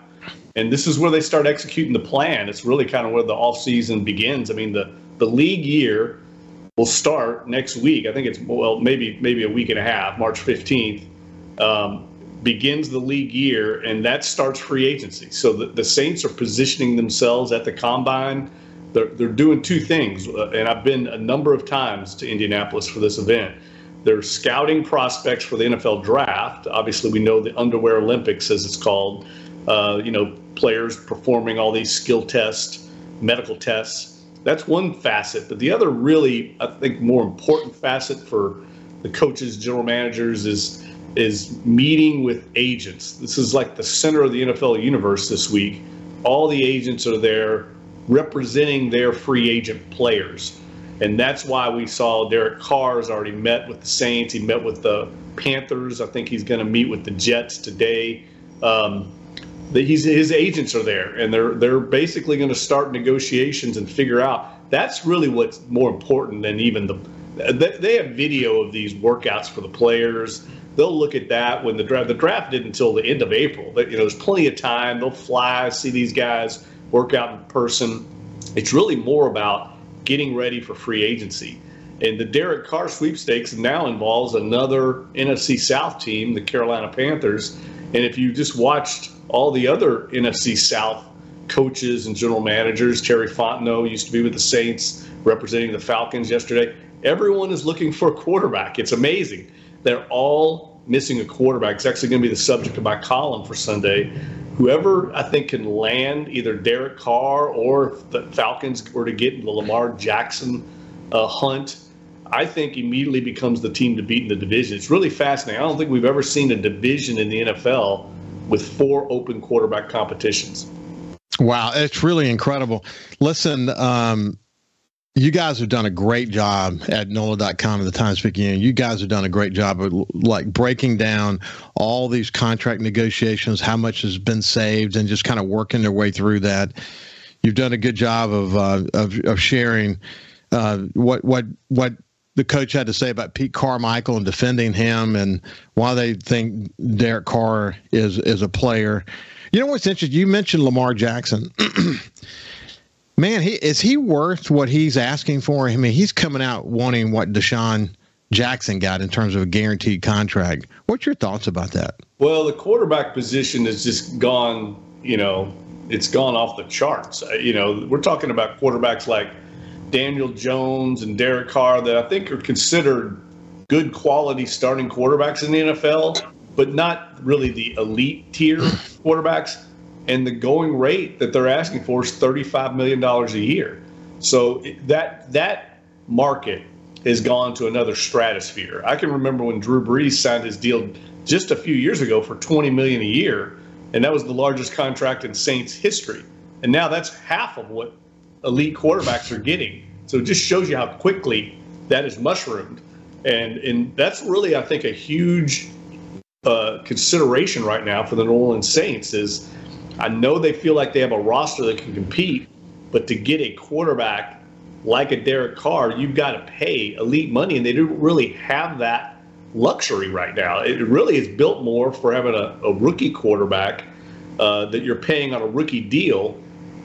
and 0.56 0.72
this 0.72 0.88
is 0.88 0.98
where 0.98 1.12
they 1.12 1.20
start 1.20 1.46
executing 1.46 1.94
the 1.94 2.00
plan. 2.00 2.48
It's 2.48 2.64
really 2.64 2.86
kind 2.86 3.06
of 3.06 3.12
where 3.12 3.24
the 3.24 3.34
off 3.34 3.58
season 3.58 4.04
begins. 4.04 4.50
I 4.50 4.54
mean, 4.54 4.72
the 4.72 4.92
the 5.18 5.26
league 5.26 5.66
year 5.66 6.20
will 6.78 6.86
start 6.86 7.48
next 7.48 7.78
week. 7.78 8.06
I 8.06 8.14
think 8.14 8.28
it's 8.28 8.40
well, 8.40 8.80
maybe 8.80 9.18
maybe 9.22 9.44
a 9.44 9.50
week 9.50 9.70
and 9.70 9.78
a 9.78 9.84
half, 9.84 10.18
March 10.18 10.40
fifteenth. 10.40 11.04
Um, 11.60 12.08
begins 12.46 12.90
the 12.90 13.00
league 13.00 13.34
year, 13.34 13.82
and 13.82 14.06
that 14.06 14.24
starts 14.24 14.60
free 14.60 14.86
agency. 14.86 15.30
So 15.32 15.52
the, 15.52 15.66
the 15.66 15.84
Saints 15.84 16.24
are 16.24 16.30
positioning 16.30 16.96
themselves 16.96 17.52
at 17.52 17.66
the 17.66 17.74
combine. 17.74 18.50
They're, 18.94 19.08
they're 19.08 19.28
doing 19.28 19.62
two 19.62 19.82
things, 19.82 20.30
uh, 20.30 20.52
and 20.52 20.70
I've 20.70 20.86
been 20.86 21.08
a 21.08 21.18
number 21.18 21.54
of 21.54 21.66
times 21.66 22.16
to 22.16 22.30
Indianapolis 22.30 22.88
for 22.88 23.00
this 23.00 23.18
event. 23.18 23.58
They're 24.06 24.22
scouting 24.22 24.84
prospects 24.86 25.44
for 25.44 25.58
the 25.58 25.66
NFL 25.66 26.04
draft. 26.04 26.68
Obviously, 26.68 27.12
we 27.12 27.20
know 27.20 27.42
the 27.42 27.58
Underwear 27.58 27.98
Olympics, 27.98 28.50
as 28.52 28.64
it's 28.64 28.78
called. 28.78 29.28
Uh, 29.68 30.00
you 30.04 30.12
know, 30.12 30.38
players 30.54 31.04
performing 31.04 31.58
all 31.58 31.72
these 31.72 31.92
skill 31.92 32.22
tests, 32.22 32.88
medical 33.20 33.56
tests. 33.56 34.24
That's 34.44 34.68
one 34.68 34.94
facet. 34.94 35.50
But 35.50 35.58
the 35.58 35.72
other, 35.72 35.90
really, 35.90 36.56
I 36.60 36.68
think, 36.68 37.02
more 37.02 37.24
important 37.24 37.76
facet 37.76 38.20
for 38.20 38.62
the 39.02 39.10
coaches, 39.10 39.58
general 39.58 39.84
managers 39.84 40.46
is 40.46 40.85
is 41.16 41.58
meeting 41.66 42.24
with 42.24 42.48
agents. 42.56 43.14
This 43.14 43.38
is 43.38 43.54
like 43.54 43.76
the 43.76 43.84
center 43.84 44.22
of 44.22 44.32
the 44.32 44.44
NFL 44.44 44.82
universe 44.84 45.30
this 45.30 45.50
week. 45.50 45.82
All 46.24 46.48
the 46.48 46.64
agents 46.64 47.08
are 47.08 47.18
there 47.18 47.68
representing 48.08 48.90
their 48.90 49.14
free 49.14 49.50
agent 49.50 49.90
players. 49.92 50.60
And 51.02 51.20
that's 51.20 51.46
why 51.46 51.70
we 51.70 51.88
saw 51.88 52.30
Derek 52.30 52.60
Carr 52.60 52.98
has 52.98 53.10
already 53.10 53.32
met 53.32 53.68
with 53.68 53.82
the 53.82 53.88
Saints. 53.88 54.34
He 54.34 54.40
met 54.40 54.64
with 54.64 54.82
the 54.82 55.10
Panthers. 55.36 56.00
I 56.00 56.06
think 56.06 56.30
he's 56.30 56.44
going 56.44 56.60
to 56.60 56.66
meet 56.66 56.90
with 56.90 57.04
the 57.04 57.12
Jets 57.12 57.58
today. 57.58 58.24
Um, 58.64 59.12
his 59.74 60.32
agents 60.32 60.74
are 60.76 60.84
there, 60.84 61.16
and 61.16 61.34
they're 61.34 61.56
they're 61.56 61.80
basically 61.80 62.38
going 62.38 62.50
to 62.50 62.56
start 62.56 62.92
negotiations 62.92 63.76
and 63.78 63.90
figure 63.90 64.22
out. 64.22 64.52
That's 64.70 65.06
really 65.06 65.28
what's 65.28 65.60
more 65.68 65.90
important 65.90 66.44
than 66.44 66.60
even 66.60 66.88
the. 66.88 66.98
They 67.52 67.98
have 67.98 68.12
video 68.12 68.62
of 68.62 68.72
these 68.72 68.94
workouts 68.94 69.50
for 69.50 69.60
the 69.60 69.68
players 69.68 70.48
they'll 70.76 70.98
look 70.98 71.16
at 71.16 71.30
that 71.30 71.64
when 71.64 71.78
the 71.78 71.84
draft. 71.84 72.08
The 72.08 72.14
draft 72.14 72.52
didn't 72.52 72.68
until 72.68 72.94
the 72.94 73.06
end 73.06 73.22
of 73.22 73.32
April. 73.32 73.72
But, 73.74 73.90
you 73.90 73.98
know, 73.98 74.04
there's 74.04 74.16
plenty 74.16 74.48
of 74.48 74.56
time. 74.56 75.00
They'll 75.00 75.12
fly, 75.12 75.70
see 75.70 75.90
these 75.90 76.14
guys 76.14 76.66
work 76.92 77.14
out 77.14 77.34
in 77.34 77.46
person. 77.46 78.06
It's 78.56 78.74
really 78.74 78.96
more 78.96 79.28
about 79.28 79.74
getting 80.06 80.36
ready 80.36 80.62
for 80.62 80.76
free 80.76 81.04
agency. 81.04 81.60
And 82.02 82.20
the 82.20 82.26
Derek 82.26 82.68
Carr 82.68 82.90
sweepstakes 82.90 83.54
now 83.54 83.88
involves 83.88 84.36
another 84.36 85.06
NFC 85.16 85.58
South 85.58 86.00
team, 86.00 86.34
the 86.34 86.42
Carolina 86.42 86.90
Panthers. 86.90 87.58
And 87.94 88.04
if 88.04 88.18
you 88.18 88.34
just 88.34 88.58
watched 88.58 89.12
all 89.30 89.52
the 89.52 89.68
other 89.68 90.08
NFC 90.12 90.58
South 90.58 91.06
coaches 91.48 92.06
and 92.06 92.16
general 92.16 92.42
managers, 92.42 93.02
Terry 93.02 93.28
Fontenot 93.28 93.90
used 93.90 94.08
to 94.08 94.12
be 94.12 94.22
with 94.22 94.34
the 94.34 94.40
Saints, 94.40 95.08
representing 95.24 95.72
the 95.72 95.80
Falcons 95.80 96.30
yesterday. 96.30 96.76
Everyone 97.04 97.52
is 97.52 97.66
looking 97.66 97.92
for 97.94 98.10
a 98.10 98.14
quarterback. 98.14 98.78
It's 98.78 98.92
amazing. 98.92 99.50
They're 99.86 100.06
all 100.08 100.82
missing 100.88 101.22
a 101.22 101.26
quarterback. 101.26 101.76
It's 101.76 101.86
actually 101.86 102.10
going 102.10 102.24
to 102.24 102.28
be 102.28 102.34
the 102.34 102.40
subject 102.40 102.76
of 102.76 102.84
my 102.84 103.00
column 103.00 103.46
for 103.46 103.54
Sunday. 103.54 104.12
Whoever 104.58 105.16
I 105.16 105.22
think 105.22 105.50
can 105.50 105.66
land 105.66 106.28
either 106.28 106.56
Derek 106.56 106.98
Carr 106.98 107.50
or 107.50 107.96
the 108.10 108.24
Falcons 108.32 108.92
were 108.92 109.06
to 109.06 109.12
get 109.12 109.44
the 109.44 109.52
Lamar 109.52 109.92
Jackson 109.94 110.68
uh, 111.12 111.28
hunt, 111.28 111.78
I 112.32 112.48
think 112.48 112.78
immediately 112.78 113.22
becomes 113.22 113.62
the 113.62 113.70
team 113.70 113.96
to 113.98 114.02
beat 114.02 114.24
in 114.24 114.28
the 114.30 114.36
division. 114.36 114.76
It's 114.76 114.90
really 114.90 115.12
fascinating. 115.12 115.64
I 115.64 115.68
don't 115.68 115.78
think 115.78 115.92
we've 115.92 116.04
ever 116.04 116.24
seen 116.24 116.52
a 116.52 116.56
division 116.56 117.20
in 117.20 117.30
the 117.30 117.42
NFL 117.42 118.10
with 118.48 118.68
four 118.78 119.06
open 119.12 119.40
quarterback 119.40 119.88
competitions. 119.90 120.66
Wow, 121.40 121.74
it's 121.76 122.02
really 122.02 122.28
incredible. 122.32 122.84
Listen, 123.20 123.70
um, 123.70 124.40
you 125.16 125.32
guys 125.32 125.60
have 125.60 125.70
done 125.70 125.86
a 125.86 125.90
great 125.90 126.30
job 126.30 126.82
at 126.90 127.08
NOLA.com 127.08 127.80
and 127.80 127.88
the 127.88 127.98
Times 127.98 128.20
Picayune. 128.20 128.60
You 128.60 128.74
guys 128.74 129.00
have 129.00 129.08
done 129.08 129.24
a 129.24 129.30
great 129.30 129.54
job 129.54 129.80
of 129.80 129.94
like 130.14 130.46
breaking 130.52 130.98
down 130.98 131.40
all 131.76 132.10
these 132.10 132.30
contract 132.30 132.82
negotiations, 132.82 133.62
how 133.62 133.78
much 133.78 134.02
has 134.02 134.18
been 134.18 134.42
saved, 134.42 134.98
and 134.98 135.08
just 135.08 135.24
kind 135.24 135.40
of 135.40 135.46
working 135.46 135.82
their 135.82 135.92
way 135.92 136.12
through 136.12 136.42
that. 136.42 136.74
You've 137.44 137.56
done 137.56 137.72
a 137.72 137.78
good 137.78 137.96
job 137.96 138.30
of 138.32 138.58
uh, 138.58 138.84
of, 138.94 139.18
of 139.24 139.40
sharing 139.40 139.98
uh, 140.52 140.80
what 140.94 141.24
what 141.24 141.46
what 141.70 141.94
the 142.36 142.44
coach 142.44 142.74
had 142.74 142.88
to 142.88 142.94
say 142.94 143.10
about 143.10 143.36
Pete 143.36 143.54
Carmichael 143.54 144.18
and 144.18 144.26
defending 144.26 144.74
him, 144.74 145.16
and 145.16 145.40
why 145.76 145.94
they 145.94 146.16
think 146.16 146.70
Derek 146.98 147.24
Carr 147.24 147.78
is 147.94 148.20
is 148.20 148.42
a 148.42 148.50
player. 148.50 149.06
You 149.54 149.62
know 149.62 149.68
what's 149.68 149.88
interesting? 149.88 150.20
You 150.20 150.28
mentioned 150.28 150.64
Lamar 150.64 150.94
Jackson. 150.94 151.54
Man, 153.18 153.42
he 153.42 153.54
is 153.54 153.80
he 153.80 153.96
worth 153.96 154.52
what 154.52 154.68
he's 154.68 154.98
asking 154.98 155.42
for? 155.42 155.70
I 155.70 155.78
mean, 155.78 155.94
he's 155.94 156.12
coming 156.12 156.42
out 156.42 156.68
wanting 156.68 157.12
what 157.12 157.32
Deshaun 157.32 157.90
Jackson 158.32 158.80
got 158.80 159.02
in 159.02 159.08
terms 159.08 159.36
of 159.36 159.42
a 159.42 159.46
guaranteed 159.46 160.02
contract. 160.02 160.68
What's 160.88 161.06
your 161.06 161.16
thoughts 161.16 161.48
about 161.48 161.72
that? 161.72 161.96
Well, 162.20 162.44
the 162.44 162.54
quarterback 162.54 163.14
position 163.14 163.66
has 163.66 163.84
just 163.84 164.20
gone, 164.20 164.76
you 165.02 165.16
know, 165.16 165.54
it's 165.90 166.10
gone 166.10 166.36
off 166.36 166.58
the 166.58 166.64
charts. 166.64 167.24
Uh, 167.24 167.34
you 167.34 167.54
know, 167.54 167.86
we're 167.90 168.02
talking 168.02 168.32
about 168.32 168.60
quarterbacks 168.60 169.08
like 169.08 169.30
Daniel 169.92 170.30
Jones 170.30 171.02
and 171.02 171.18
Derek 171.18 171.48
Carr 171.48 171.82
that 171.82 171.98
I 171.98 172.10
think 172.10 172.32
are 172.32 172.38
considered 172.38 173.22
good 173.70 173.94
quality 173.94 174.46
starting 174.46 174.90
quarterbacks 174.90 175.44
in 175.44 175.52
the 175.52 175.62
NFL, 175.62 176.34
but 176.56 176.74
not 176.74 177.24
really 177.24 177.52
the 177.52 177.74
elite 177.76 178.32
tier 178.34 178.58
quarterbacks 178.58 179.64
and 180.08 180.26
the 180.26 180.32
going 180.32 180.78
rate 180.78 181.20
that 181.20 181.34
they're 181.34 181.48
asking 181.48 181.84
for 181.84 182.04
is 182.04 182.12
$35 182.12 182.76
million 182.76 183.04
a 183.04 183.28
year. 183.38 183.82
So 184.20 184.64
that 184.84 185.32
that 185.34 185.80
market 186.08 186.64
has 187.04 187.22
gone 187.22 187.54
to 187.56 187.68
another 187.68 187.96
stratosphere. 187.96 188.82
I 188.86 188.96
can 188.96 189.12
remember 189.12 189.44
when 189.44 189.60
Drew 189.60 189.84
Brees 189.84 190.14
signed 190.14 190.44
his 190.44 190.58
deal 190.58 190.90
just 191.26 191.52
a 191.52 191.56
few 191.56 191.76
years 191.76 192.02
ago 192.02 192.22
for 192.22 192.36
20 192.36 192.70
million 192.70 193.02
a 193.02 193.06
year, 193.06 193.58
and 193.94 194.04
that 194.04 194.12
was 194.12 194.24
the 194.24 194.34
largest 194.34 194.74
contract 194.74 195.24
in 195.24 195.34
Saints 195.34 195.74
history. 195.74 196.24
And 196.64 196.72
now 196.72 196.88
that's 196.88 197.14
half 197.20 197.58
of 197.58 197.70
what 197.70 197.94
elite 198.44 198.76
quarterbacks 198.76 199.32
are 199.32 199.40
getting. 199.40 199.84
So 200.08 200.18
it 200.18 200.24
just 200.24 200.44
shows 200.44 200.70
you 200.70 200.78
how 200.78 200.88
quickly 200.88 201.58
that 201.90 202.06
is 202.06 202.18
mushroomed. 202.18 202.82
And 203.26 203.58
and 203.58 203.96
that's 203.96 204.22
really 204.22 204.56
I 204.56 204.62
think 204.62 204.84
a 204.84 204.92
huge 204.92 205.70
uh, 206.46 206.80
consideration 206.84 207.64
right 207.64 207.84
now 207.84 208.04
for 208.04 208.16
the 208.16 208.24
New 208.24 208.32
Orleans 208.32 208.72
Saints 208.72 209.14
is 209.14 209.50
I 210.00 210.10
know 210.10 210.40
they 210.40 210.54
feel 210.54 210.76
like 210.76 210.94
they 210.94 211.00
have 211.00 211.12
a 211.12 211.20
roster 211.20 211.64
that 211.66 211.78
can 211.78 211.94
compete, 211.94 212.48
but 212.92 213.08
to 213.08 213.16
get 213.16 213.42
a 213.42 213.54
quarterback 213.54 214.42
like 214.84 215.12
a 215.12 215.22
Derek 215.22 215.56
Carr, 215.56 215.92
you've 215.92 216.16
got 216.16 216.32
to 216.34 216.52
pay 216.52 216.96
elite 216.96 217.32
money, 217.32 217.58
and 217.58 217.66
they 217.66 217.74
don't 217.74 218.00
really 218.00 218.34
have 218.34 218.78
that 218.80 219.16
luxury 219.56 220.10
right 220.10 220.36
now. 220.36 220.60
It 220.60 220.82
really 220.88 221.16
is 221.16 221.28
built 221.28 221.64
more 221.64 221.92
for 221.92 222.14
having 222.14 222.36
a, 222.36 222.58
a 222.64 222.74
rookie 222.74 223.12
quarterback 223.12 223.86
uh, 224.40 224.66
that 224.66 224.84
you're 224.84 224.96
paying 224.96 225.34
on 225.34 225.42
a 225.42 225.48
rookie 225.48 225.82
deal. 225.82 226.40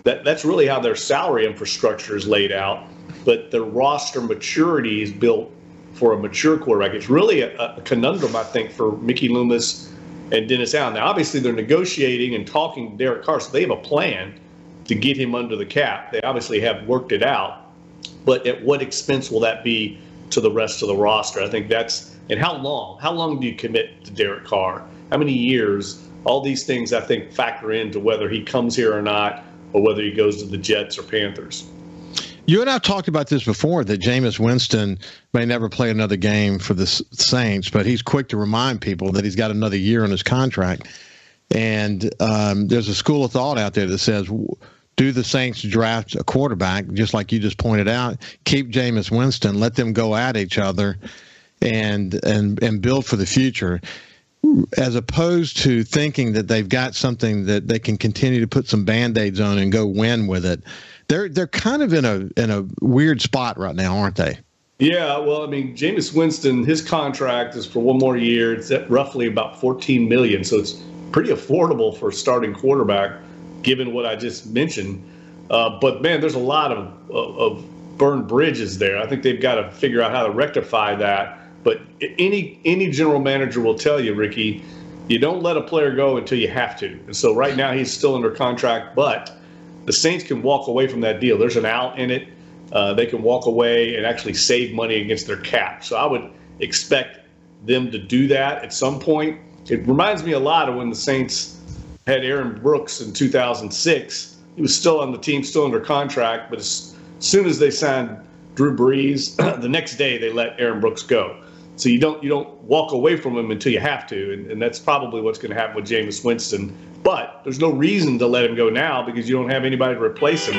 That 0.04 0.24
that's 0.24 0.44
really 0.44 0.66
how 0.66 0.80
their 0.80 0.96
salary 0.96 1.46
infrastructure 1.46 2.16
is 2.16 2.26
laid 2.26 2.52
out. 2.52 2.86
But 3.24 3.50
the 3.50 3.62
roster 3.62 4.20
maturity 4.20 5.02
is 5.02 5.10
built 5.12 5.52
for 5.92 6.14
a 6.14 6.18
mature 6.18 6.56
quarterback. 6.56 6.94
It's 6.94 7.10
really 7.10 7.42
a, 7.42 7.54
a 7.76 7.82
conundrum, 7.82 8.34
I 8.34 8.44
think, 8.44 8.70
for 8.70 8.96
Mickey 8.98 9.28
Loomis 9.28 9.92
and 10.32 10.48
Dennis 10.48 10.74
Allen. 10.74 10.94
Now, 10.94 11.06
obviously, 11.06 11.40
they're 11.40 11.52
negotiating 11.52 12.34
and 12.34 12.46
talking 12.46 12.92
to 12.92 12.96
Derek 12.96 13.24
Carr, 13.24 13.40
so 13.40 13.50
they 13.50 13.62
have 13.62 13.70
a 13.70 13.76
plan 13.76 14.34
to 14.86 14.94
get 14.94 15.16
him 15.16 15.34
under 15.34 15.56
the 15.56 15.66
cap. 15.66 16.12
They 16.12 16.20
obviously 16.22 16.60
have 16.60 16.86
worked 16.86 17.12
it 17.12 17.22
out, 17.22 17.70
but 18.24 18.46
at 18.46 18.62
what 18.62 18.82
expense 18.82 19.30
will 19.30 19.40
that 19.40 19.64
be 19.64 19.98
to 20.30 20.40
the 20.40 20.50
rest 20.50 20.82
of 20.82 20.88
the 20.88 20.96
roster? 20.96 21.40
I 21.40 21.48
think 21.48 21.68
that's 21.68 22.16
and 22.28 22.38
how 22.38 22.56
long? 22.56 22.98
How 23.00 23.12
long 23.12 23.40
do 23.40 23.46
you 23.46 23.54
commit 23.54 24.04
to 24.04 24.12
Derek 24.12 24.44
Carr? 24.44 24.84
How 25.10 25.18
many 25.18 25.32
years? 25.32 26.06
All 26.24 26.40
these 26.40 26.64
things 26.64 26.92
I 26.92 27.00
think 27.00 27.32
factor 27.32 27.72
into 27.72 27.98
whether 27.98 28.28
he 28.28 28.42
comes 28.42 28.76
here 28.76 28.96
or 28.96 29.02
not, 29.02 29.44
or 29.72 29.82
whether 29.82 30.02
he 30.02 30.12
goes 30.12 30.42
to 30.42 30.48
the 30.48 30.58
Jets 30.58 30.98
or 30.98 31.02
Panthers. 31.02 31.68
You 32.50 32.60
and 32.60 32.68
I 32.68 32.72
have 32.72 32.82
talked 32.82 33.06
about 33.06 33.28
this 33.28 33.44
before 33.44 33.84
that 33.84 34.00
Jameis 34.00 34.40
Winston 34.40 34.98
may 35.32 35.46
never 35.46 35.68
play 35.68 35.88
another 35.88 36.16
game 36.16 36.58
for 36.58 36.74
the 36.74 36.84
Saints, 36.84 37.70
but 37.70 37.86
he's 37.86 38.02
quick 38.02 38.28
to 38.30 38.36
remind 38.36 38.80
people 38.80 39.12
that 39.12 39.24
he's 39.24 39.36
got 39.36 39.52
another 39.52 39.76
year 39.76 40.02
on 40.02 40.10
his 40.10 40.24
contract. 40.24 40.88
And 41.52 42.12
um, 42.18 42.66
there's 42.66 42.88
a 42.88 42.94
school 42.96 43.24
of 43.24 43.30
thought 43.30 43.56
out 43.56 43.74
there 43.74 43.86
that 43.86 43.98
says, 43.98 44.28
do 44.96 45.12
the 45.12 45.22
Saints 45.22 45.62
draft 45.62 46.16
a 46.16 46.24
quarterback, 46.24 46.88
just 46.92 47.14
like 47.14 47.30
you 47.30 47.38
just 47.38 47.56
pointed 47.56 47.86
out? 47.86 48.16
Keep 48.46 48.70
Jameis 48.70 49.16
Winston, 49.16 49.60
let 49.60 49.76
them 49.76 49.92
go 49.92 50.16
at 50.16 50.36
each 50.36 50.58
other, 50.58 50.98
and 51.62 52.18
and 52.24 52.60
and 52.64 52.82
build 52.82 53.06
for 53.06 53.14
the 53.14 53.26
future 53.26 53.80
as 54.76 54.96
opposed 54.96 55.58
to 55.58 55.84
thinking 55.84 56.32
that 56.32 56.48
they've 56.48 56.68
got 56.68 56.96
something 56.96 57.46
that 57.46 57.68
they 57.68 57.78
can 57.78 57.96
continue 57.96 58.40
to 58.40 58.48
put 58.48 58.66
some 58.66 58.84
band-aids 58.84 59.38
on 59.38 59.58
and 59.58 59.70
go 59.70 59.86
win 59.86 60.26
with 60.26 60.44
it 60.44 60.64
they're 61.10 61.28
they're 61.28 61.48
kind 61.48 61.82
of 61.82 61.92
in 61.92 62.04
a 62.04 62.28
in 62.40 62.50
a 62.50 62.64
weird 62.80 63.20
spot 63.20 63.58
right 63.58 63.74
now, 63.74 63.98
aren't 63.98 64.16
they? 64.16 64.38
Yeah, 64.78 65.18
well, 65.18 65.42
I 65.42 65.46
mean, 65.46 65.76
Jameis 65.76 66.14
Winston, 66.14 66.64
his 66.64 66.80
contract 66.80 67.54
is 67.54 67.66
for 67.66 67.80
one 67.80 67.98
more 67.98 68.16
year. 68.16 68.54
It's 68.54 68.70
at 68.70 68.88
roughly 68.88 69.26
about 69.26 69.60
14 69.60 70.08
million, 70.08 70.42
so 70.42 70.56
it's 70.56 70.82
pretty 71.12 71.28
affordable 71.28 71.94
for 71.94 72.08
a 72.08 72.12
starting 72.14 72.54
quarterback. 72.54 73.12
given 73.62 73.92
what 73.92 74.06
I 74.06 74.16
just 74.16 74.46
mentioned. 74.46 75.04
Uh, 75.50 75.78
but 75.80 76.00
man, 76.00 76.22
there's 76.22 76.34
a 76.34 76.38
lot 76.38 76.72
of, 76.72 77.10
of, 77.10 77.38
of 77.38 77.98
burned 77.98 78.26
bridges 78.26 78.78
there. 78.78 78.96
I 78.96 79.06
think 79.06 79.22
they've 79.22 79.40
got 79.40 79.56
to 79.56 79.70
figure 79.70 80.00
out 80.00 80.12
how 80.12 80.24
to 80.24 80.32
rectify 80.32 80.94
that. 80.94 81.38
But 81.62 81.82
any 82.00 82.58
any 82.64 82.90
general 82.90 83.20
manager 83.20 83.60
will 83.60 83.74
tell 83.74 84.00
you, 84.00 84.14
Ricky, 84.14 84.64
you 85.08 85.18
don't 85.18 85.42
let 85.42 85.58
a 85.58 85.60
player 85.60 85.94
go 85.94 86.16
until 86.16 86.38
you 86.38 86.48
have 86.48 86.78
to. 86.78 86.86
And 86.86 87.14
so 87.14 87.34
right 87.34 87.54
now 87.54 87.72
he's 87.72 87.92
still 87.92 88.14
under 88.14 88.30
contract, 88.30 88.96
but 88.96 89.36
the 89.86 89.92
Saints 89.92 90.24
can 90.24 90.42
walk 90.42 90.68
away 90.68 90.86
from 90.86 91.00
that 91.00 91.20
deal. 91.20 91.38
There's 91.38 91.56
an 91.56 91.66
out 91.66 91.98
in 91.98 92.10
it. 92.10 92.28
Uh, 92.72 92.94
they 92.94 93.06
can 93.06 93.22
walk 93.22 93.46
away 93.46 93.96
and 93.96 94.06
actually 94.06 94.34
save 94.34 94.72
money 94.74 95.00
against 95.00 95.26
their 95.26 95.38
cap. 95.38 95.84
So 95.84 95.96
I 95.96 96.06
would 96.06 96.30
expect 96.60 97.20
them 97.66 97.90
to 97.90 97.98
do 97.98 98.26
that 98.28 98.62
at 98.62 98.72
some 98.72 99.00
point. 99.00 99.40
It 99.68 99.86
reminds 99.86 100.22
me 100.22 100.32
a 100.32 100.38
lot 100.38 100.68
of 100.68 100.76
when 100.76 100.90
the 100.90 100.96
Saints 100.96 101.60
had 102.06 102.24
Aaron 102.24 102.60
Brooks 102.60 103.00
in 103.00 103.12
2006. 103.12 104.36
He 104.56 104.62
was 104.62 104.76
still 104.76 105.00
on 105.00 105.12
the 105.12 105.18
team, 105.18 105.44
still 105.44 105.64
under 105.64 105.80
contract, 105.80 106.50
but 106.50 106.58
as 106.58 106.94
soon 107.18 107.46
as 107.46 107.58
they 107.58 107.70
signed 107.70 108.16
Drew 108.54 108.76
Brees, 108.76 109.36
the 109.60 109.68
next 109.68 109.96
day 109.96 110.18
they 110.18 110.32
let 110.32 110.58
Aaron 110.58 110.80
Brooks 110.80 111.02
go. 111.02 111.40
So 111.76 111.88
you 111.88 111.98
don't 111.98 112.22
you 112.22 112.28
don't 112.28 112.48
walk 112.64 112.92
away 112.92 113.16
from 113.16 113.38
him 113.38 113.50
until 113.50 113.72
you 113.72 113.80
have 113.80 114.06
to, 114.08 114.32
and, 114.34 114.50
and 114.50 114.60
that's 114.60 114.78
probably 114.78 115.22
what's 115.22 115.38
going 115.38 115.50
to 115.50 115.56
happen 115.56 115.76
with 115.76 115.86
Jameis 115.86 116.22
Winston. 116.22 116.76
But 117.02 117.40
there's 117.44 117.58
no 117.58 117.70
reason 117.70 118.18
to 118.18 118.26
let 118.26 118.44
him 118.44 118.54
go 118.54 118.68
now 118.68 119.02
because 119.02 119.28
you 119.28 119.36
don't 119.36 119.48
have 119.48 119.64
anybody 119.64 119.94
to 119.94 120.02
replace 120.02 120.46
him. 120.46 120.54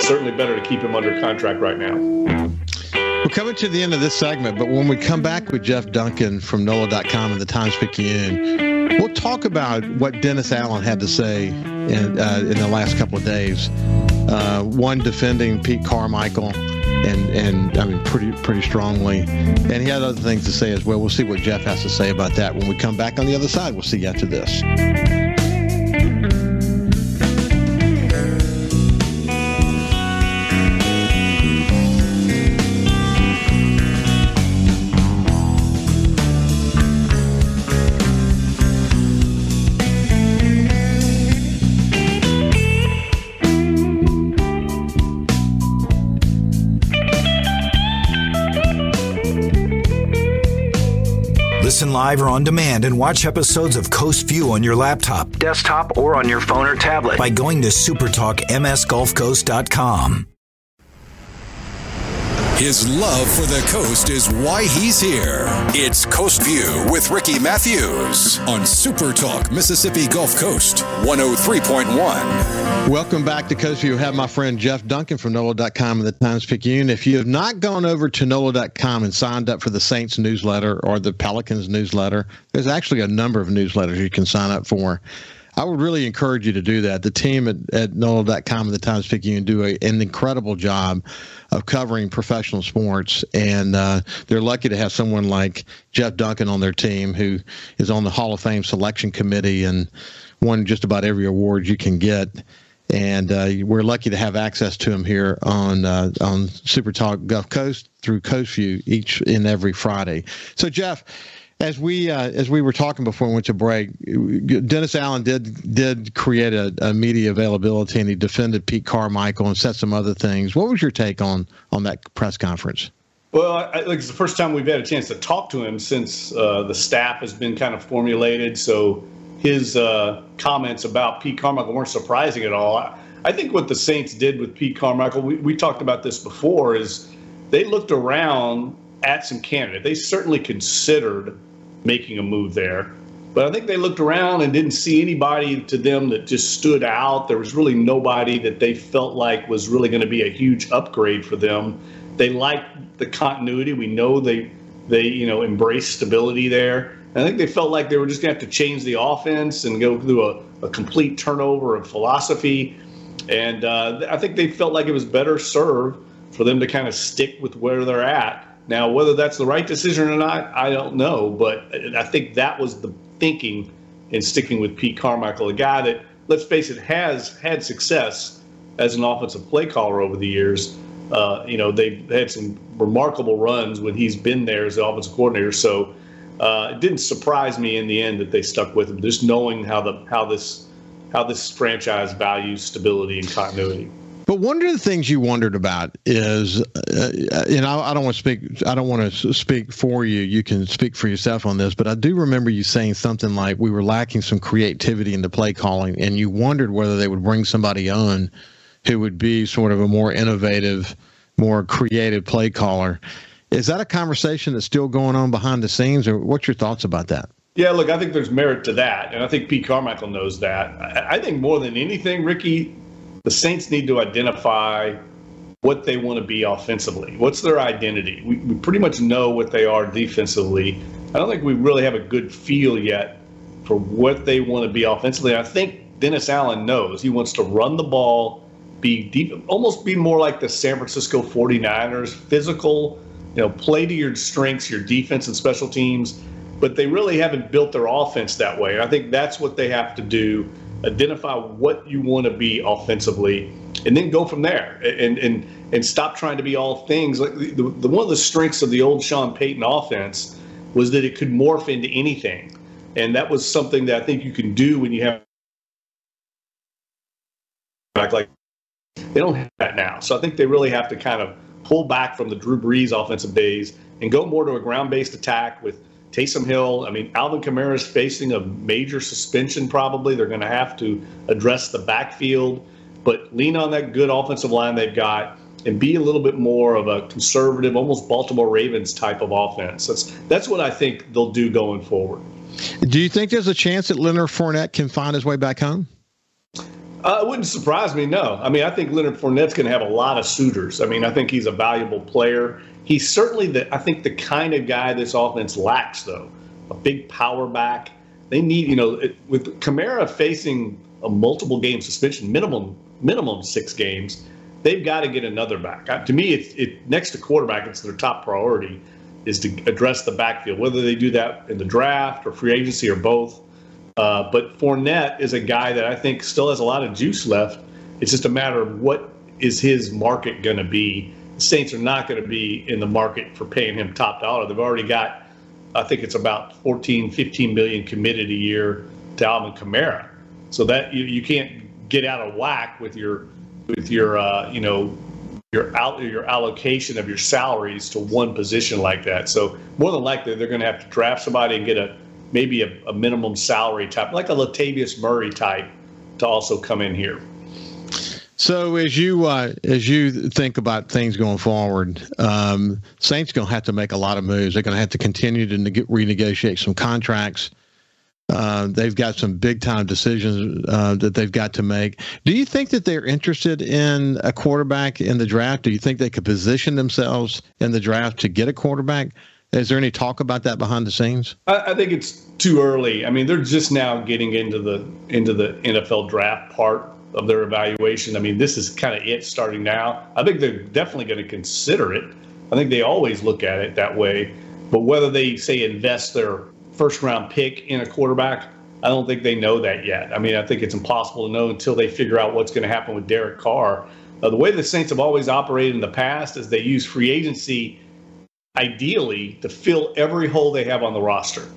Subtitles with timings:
[0.00, 1.94] Certainly better to keep him under contract right now.
[1.94, 5.90] We're coming to the end of this segment, but when we come back with Jeff
[5.90, 11.08] Duncan from NOLA.com and the Times Picayune, we'll talk about what Dennis Allen had to
[11.08, 13.68] say in, uh, in the last couple of days.
[14.28, 19.20] Uh, one defending Pete Carmichael and and I mean pretty pretty strongly.
[19.20, 21.00] And he had other things to say as well.
[21.00, 23.34] We'll see what Jeff has to say about that when we come back on the
[23.34, 23.74] other side.
[23.74, 25.27] We'll see you after this.
[51.88, 55.96] Listen live or on demand and watch episodes of Coast View on your laptop, desktop,
[55.96, 60.26] or on your phone or tablet by going to supertalkmsgulfcoast.com.
[62.58, 65.44] His love for the coast is why he's here.
[65.76, 72.88] It's Coast View with Ricky Mathews on Super Talk Mississippi Gulf Coast 103.1.
[72.88, 73.96] Welcome back to Coast View.
[73.96, 76.90] Have my friend Jeff Duncan from NOLA.com and the Times Picayune.
[76.90, 80.84] If you have not gone over to NOLA.com and signed up for the Saints newsletter
[80.84, 85.00] or the Pelicans newsletter, there's actually a number of newsletters you can sign up for.
[85.58, 87.02] I would really encourage you to do that.
[87.02, 91.04] The team at, at NOLA.com and the Times Picayune do a, an incredible job
[91.50, 96.60] of covering professional sports, and uh, they're lucky to have someone like Jeff Duncan on
[96.60, 97.40] their team, who
[97.78, 99.90] is on the Hall of Fame selection committee and
[100.40, 102.28] won just about every award you can get.
[102.90, 107.18] And uh, we're lucky to have access to him here on uh, on Super Talk
[107.26, 110.24] Gulf Coast through Coast View each and every Friday.
[110.54, 111.04] So, Jeff,
[111.60, 113.90] as we uh, as we were talking before we went to break,
[114.66, 119.56] Dennis Allen did did create a, a, media availability and he defended Pete Carmichael and
[119.56, 120.54] said some other things.
[120.54, 122.90] What was your take on on that press conference?
[123.32, 126.32] Well, I, it's the first time we've had a chance to talk to him since
[126.34, 128.56] uh, the staff has been kind of formulated.
[128.56, 129.04] So
[129.38, 132.76] his uh, comments about Pete Carmichael weren't surprising at all.
[132.76, 136.22] I, I, think what the Saints did with Pete Carmichael, we, we talked about this
[136.22, 137.12] before, is
[137.50, 139.84] they looked around at some candidates.
[139.84, 141.38] They certainly considered
[141.84, 142.90] making a move there.
[143.34, 146.82] But I think they looked around and didn't see anybody to them that just stood
[146.82, 147.28] out.
[147.28, 150.70] There was really nobody that they felt like was really going to be a huge
[150.72, 151.78] upgrade for them.
[152.16, 153.72] They liked the continuity.
[153.72, 154.50] We know they
[154.88, 156.98] they you know embrace stability there.
[157.14, 159.64] I think they felt like they were just going to have to change the offense
[159.64, 162.78] and go through a, a complete turnover of philosophy.
[163.28, 166.86] And uh, I think they felt like it was better served for them to kind
[166.86, 170.70] of stick with where they're at now, whether that's the right decision or not, I
[170.70, 171.30] don't know.
[171.30, 171.64] But
[171.96, 173.72] I think that was the thinking
[174.10, 178.40] in sticking with Pete Carmichael, a guy that, let's face it, has had success
[178.78, 180.76] as an offensive play caller over the years.
[181.10, 185.14] Uh, you know, they've had some remarkable runs when he's been there as the offensive
[185.14, 185.52] coordinator.
[185.52, 185.94] So
[186.38, 189.64] uh, it didn't surprise me in the end that they stuck with him, just knowing
[189.64, 190.66] how the how this
[191.12, 193.90] how this franchise values stability and continuity.
[194.28, 198.14] But one of the things you wondered about is, uh, and I, I don't want
[198.14, 200.20] to speak, I don't want to speak for you.
[200.20, 203.56] You can speak for yourself on this, but I do remember you saying something like
[203.58, 207.24] we were lacking some creativity in the play calling, and you wondered whether they would
[207.24, 208.30] bring somebody on
[208.86, 210.94] who would be sort of a more innovative,
[211.38, 213.00] more creative play caller.
[213.50, 216.84] Is that a conversation that's still going on behind the scenes, or what's your thoughts
[216.84, 217.30] about that?
[217.54, 220.78] Yeah, look, I think there's merit to that, and I think Pete Carmichael knows that.
[221.10, 222.76] I think more than anything, Ricky,
[223.24, 224.96] the Saints need to identify
[225.60, 227.16] what they want to be offensively.
[227.16, 228.22] What's their identity?
[228.24, 230.80] We, we pretty much know what they are defensively.
[231.14, 233.18] I don't think we really have a good feel yet
[233.64, 235.34] for what they want to be offensively.
[235.34, 238.48] I think Dennis Allen knows he wants to run the ball,
[238.80, 243.02] be deep, almost be more like the San Francisco 49ers, physical,
[243.34, 246.22] you know, play to your strengths, your defense and special teams.
[246.60, 248.80] But they really haven't built their offense that way.
[248.80, 250.48] I think that's what they have to do
[250.84, 253.52] identify what you want to be offensively,
[253.86, 254.80] and then go from there.
[254.84, 257.20] And and and stop trying to be all things.
[257.20, 260.38] Like the, the one of the strengths of the old Sean Payton offense
[260.74, 262.56] was that it could morph into anything,
[262.96, 265.22] and that was something that I think you can do when you have
[267.96, 268.28] like
[269.12, 270.00] they don't have that now.
[270.00, 272.92] So I think they really have to kind of pull back from the Drew Brees
[272.92, 275.80] offensive days and go more to a ground-based attack with
[276.12, 276.86] Taysom Hill.
[276.86, 279.68] I mean, Alvin Kamara is facing a major suspension.
[279.68, 282.66] Probably they're going to have to address the backfield,
[283.04, 286.76] but lean on that good offensive line they've got and be a little bit more
[286.76, 289.86] of a conservative, almost Baltimore Ravens type of offense.
[289.86, 292.22] That's that's what I think they'll do going forward.
[292.80, 295.86] Do you think there's a chance that Leonard Fournette can find his way back home?
[297.04, 298.06] Uh, it wouldn't surprise me.
[298.06, 300.80] No, I mean I think Leonard Fournette's going to have a lot of suitors.
[300.80, 302.60] I mean I think he's a valuable player.
[302.88, 306.30] He's certainly the I think the kind of guy this offense lacks though.
[306.70, 307.90] A big power back.
[308.30, 313.72] They need you know it, with Kamara facing a multiple game suspension, minimum minimum six
[313.72, 314.24] games.
[314.64, 315.88] They've got to get another back.
[315.88, 317.66] Uh, to me, it's it next to quarterback.
[317.68, 318.80] It's their top priority
[319.24, 320.58] is to address the backfield.
[320.58, 323.40] Whether they do that in the draft or free agency or both
[323.98, 327.26] uh, but Fournette is a guy that I think still has a lot of juice
[327.26, 327.58] left.
[328.00, 331.12] It's just a matter of what is his market going to be.
[331.38, 334.46] Saints are not going to be in the market for paying him top dollar.
[334.46, 335.22] They've already got,
[335.74, 340.08] I think it's about 14, 15 million committed a year to Alvin Kamara.
[340.50, 343.26] So that you, you can't get out of whack with your
[343.68, 344.96] with your uh, you know
[345.52, 349.28] your out your allocation of your salaries to one position like that.
[349.28, 351.96] So more than likely they're going to have to draft somebody and get a
[352.32, 355.70] maybe a, a minimum salary type, like a Latavius Murray type,
[356.18, 357.22] to also come in here.
[358.38, 363.52] So as you uh, as you think about things going forward, um, Saints going to
[363.52, 364.54] have to make a lot of moves.
[364.54, 367.50] They're going to have to continue to neg- renegotiate some contracts.
[368.28, 372.00] Uh, they've got some big time decisions uh, that they've got to make.
[372.24, 375.64] Do you think that they're interested in a quarterback in the draft?
[375.64, 379.08] Do you think they could position themselves in the draft to get a quarterback?
[379.52, 381.34] Is there any talk about that behind the scenes?
[381.48, 383.04] I, I, think it's too early.
[383.04, 387.42] I mean, they're just now getting into the into the NFL draft part of their
[387.42, 388.16] evaluation.
[388.16, 390.06] I mean, this is kind of it starting now.
[390.16, 392.04] I think they're definitely going to consider it.
[392.52, 394.34] I think they always look at it that way.
[394.70, 396.42] But whether they say invest their
[396.72, 398.48] first round pick in a quarterback,
[398.82, 400.12] I don't think they know that yet.
[400.14, 402.68] I mean, I think it's impossible to know until they figure out what's going to
[402.68, 403.86] happen with Derek Carr.
[404.20, 407.80] The way the Saints have always operated in the past is they use free agency
[408.56, 411.48] ideally to fill every hole they have on the roster.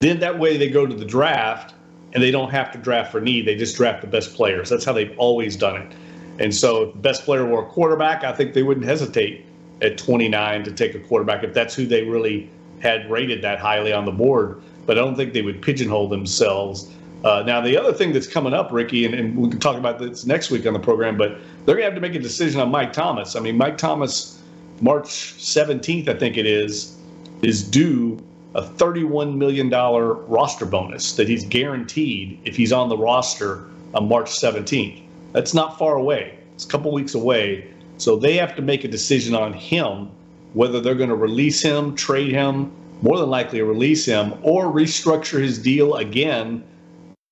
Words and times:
Then 0.00 0.20
that 0.20 0.38
way 0.38 0.56
they 0.56 0.68
go 0.68 0.86
to 0.86 0.94
the 0.94 1.04
draft 1.04 1.74
and 2.12 2.22
they 2.22 2.30
don't 2.30 2.50
have 2.50 2.72
to 2.72 2.78
draft 2.78 3.12
for 3.12 3.20
need. 3.20 3.46
They 3.46 3.54
just 3.54 3.76
draft 3.76 4.00
the 4.00 4.06
best 4.06 4.34
players. 4.34 4.68
That's 4.68 4.84
how 4.84 4.92
they've 4.92 5.16
always 5.18 5.56
done 5.56 5.76
it. 5.76 5.92
And 6.38 6.54
so 6.54 6.84
if 6.84 6.92
the 6.94 6.98
best 6.98 7.24
player 7.24 7.44
were 7.44 7.62
a 7.62 7.66
quarterback, 7.66 8.24
I 8.24 8.32
think 8.32 8.54
they 8.54 8.62
wouldn't 8.62 8.86
hesitate 8.86 9.44
at 9.82 9.98
29 9.98 10.64
to 10.64 10.72
take 10.72 10.94
a 10.94 10.98
quarterback 10.98 11.44
if 11.44 11.54
that's 11.54 11.74
who 11.74 11.86
they 11.86 12.02
really 12.02 12.50
had 12.80 13.10
rated 13.10 13.42
that 13.42 13.58
highly 13.58 13.92
on 13.92 14.04
the 14.04 14.12
board. 14.12 14.60
But 14.86 14.98
I 14.98 15.02
don't 15.02 15.16
think 15.16 15.32
they 15.32 15.42
would 15.42 15.62
pigeonhole 15.62 16.08
themselves. 16.08 16.90
Uh, 17.22 17.42
now, 17.46 17.60
the 17.60 17.76
other 17.76 17.92
thing 17.92 18.12
that's 18.12 18.26
coming 18.26 18.54
up, 18.54 18.72
Ricky, 18.72 19.04
and, 19.04 19.14
and 19.14 19.36
we 19.36 19.50
can 19.50 19.60
talk 19.60 19.76
about 19.76 19.98
this 19.98 20.24
next 20.24 20.50
week 20.50 20.66
on 20.66 20.72
the 20.72 20.78
program, 20.78 21.18
but 21.18 21.38
they're 21.66 21.74
going 21.74 21.80
to 21.80 21.84
have 21.84 21.94
to 21.94 22.00
make 22.00 22.14
a 22.14 22.18
decision 22.18 22.60
on 22.60 22.70
Mike 22.70 22.94
Thomas. 22.94 23.36
I 23.36 23.40
mean, 23.40 23.58
Mike 23.58 23.76
Thomas 23.76 24.42
March 24.80 25.08
17th, 25.08 26.08
I 26.08 26.14
think 26.14 26.38
it 26.38 26.46
is, 26.46 26.96
is 27.42 27.62
due 27.62 28.18
a 28.54 28.62
$31 28.62 29.36
million 29.36 29.70
roster 29.70 30.66
bonus 30.66 31.12
that 31.12 31.28
he's 31.28 31.44
guaranteed 31.44 32.40
if 32.44 32.56
he's 32.56 32.72
on 32.72 32.88
the 32.88 32.96
roster 32.96 33.64
on 33.94 34.08
March 34.08 34.30
17th. 34.30 35.02
That's 35.32 35.54
not 35.54 35.78
far 35.78 35.94
away. 35.94 36.38
It's 36.54 36.64
a 36.64 36.68
couple 36.68 36.92
weeks 36.92 37.14
away. 37.14 37.72
So 37.98 38.16
they 38.16 38.36
have 38.36 38.56
to 38.56 38.62
make 38.62 38.84
a 38.84 38.88
decision 38.88 39.34
on 39.34 39.52
him 39.52 40.10
whether 40.52 40.80
they're 40.80 40.96
going 40.96 41.10
to 41.10 41.16
release 41.16 41.62
him, 41.62 41.94
trade 41.94 42.32
him, 42.32 42.72
more 43.02 43.18
than 43.18 43.30
likely 43.30 43.62
release 43.62 44.04
him, 44.04 44.34
or 44.42 44.66
restructure 44.66 45.40
his 45.40 45.58
deal 45.58 45.96
again 45.96 46.64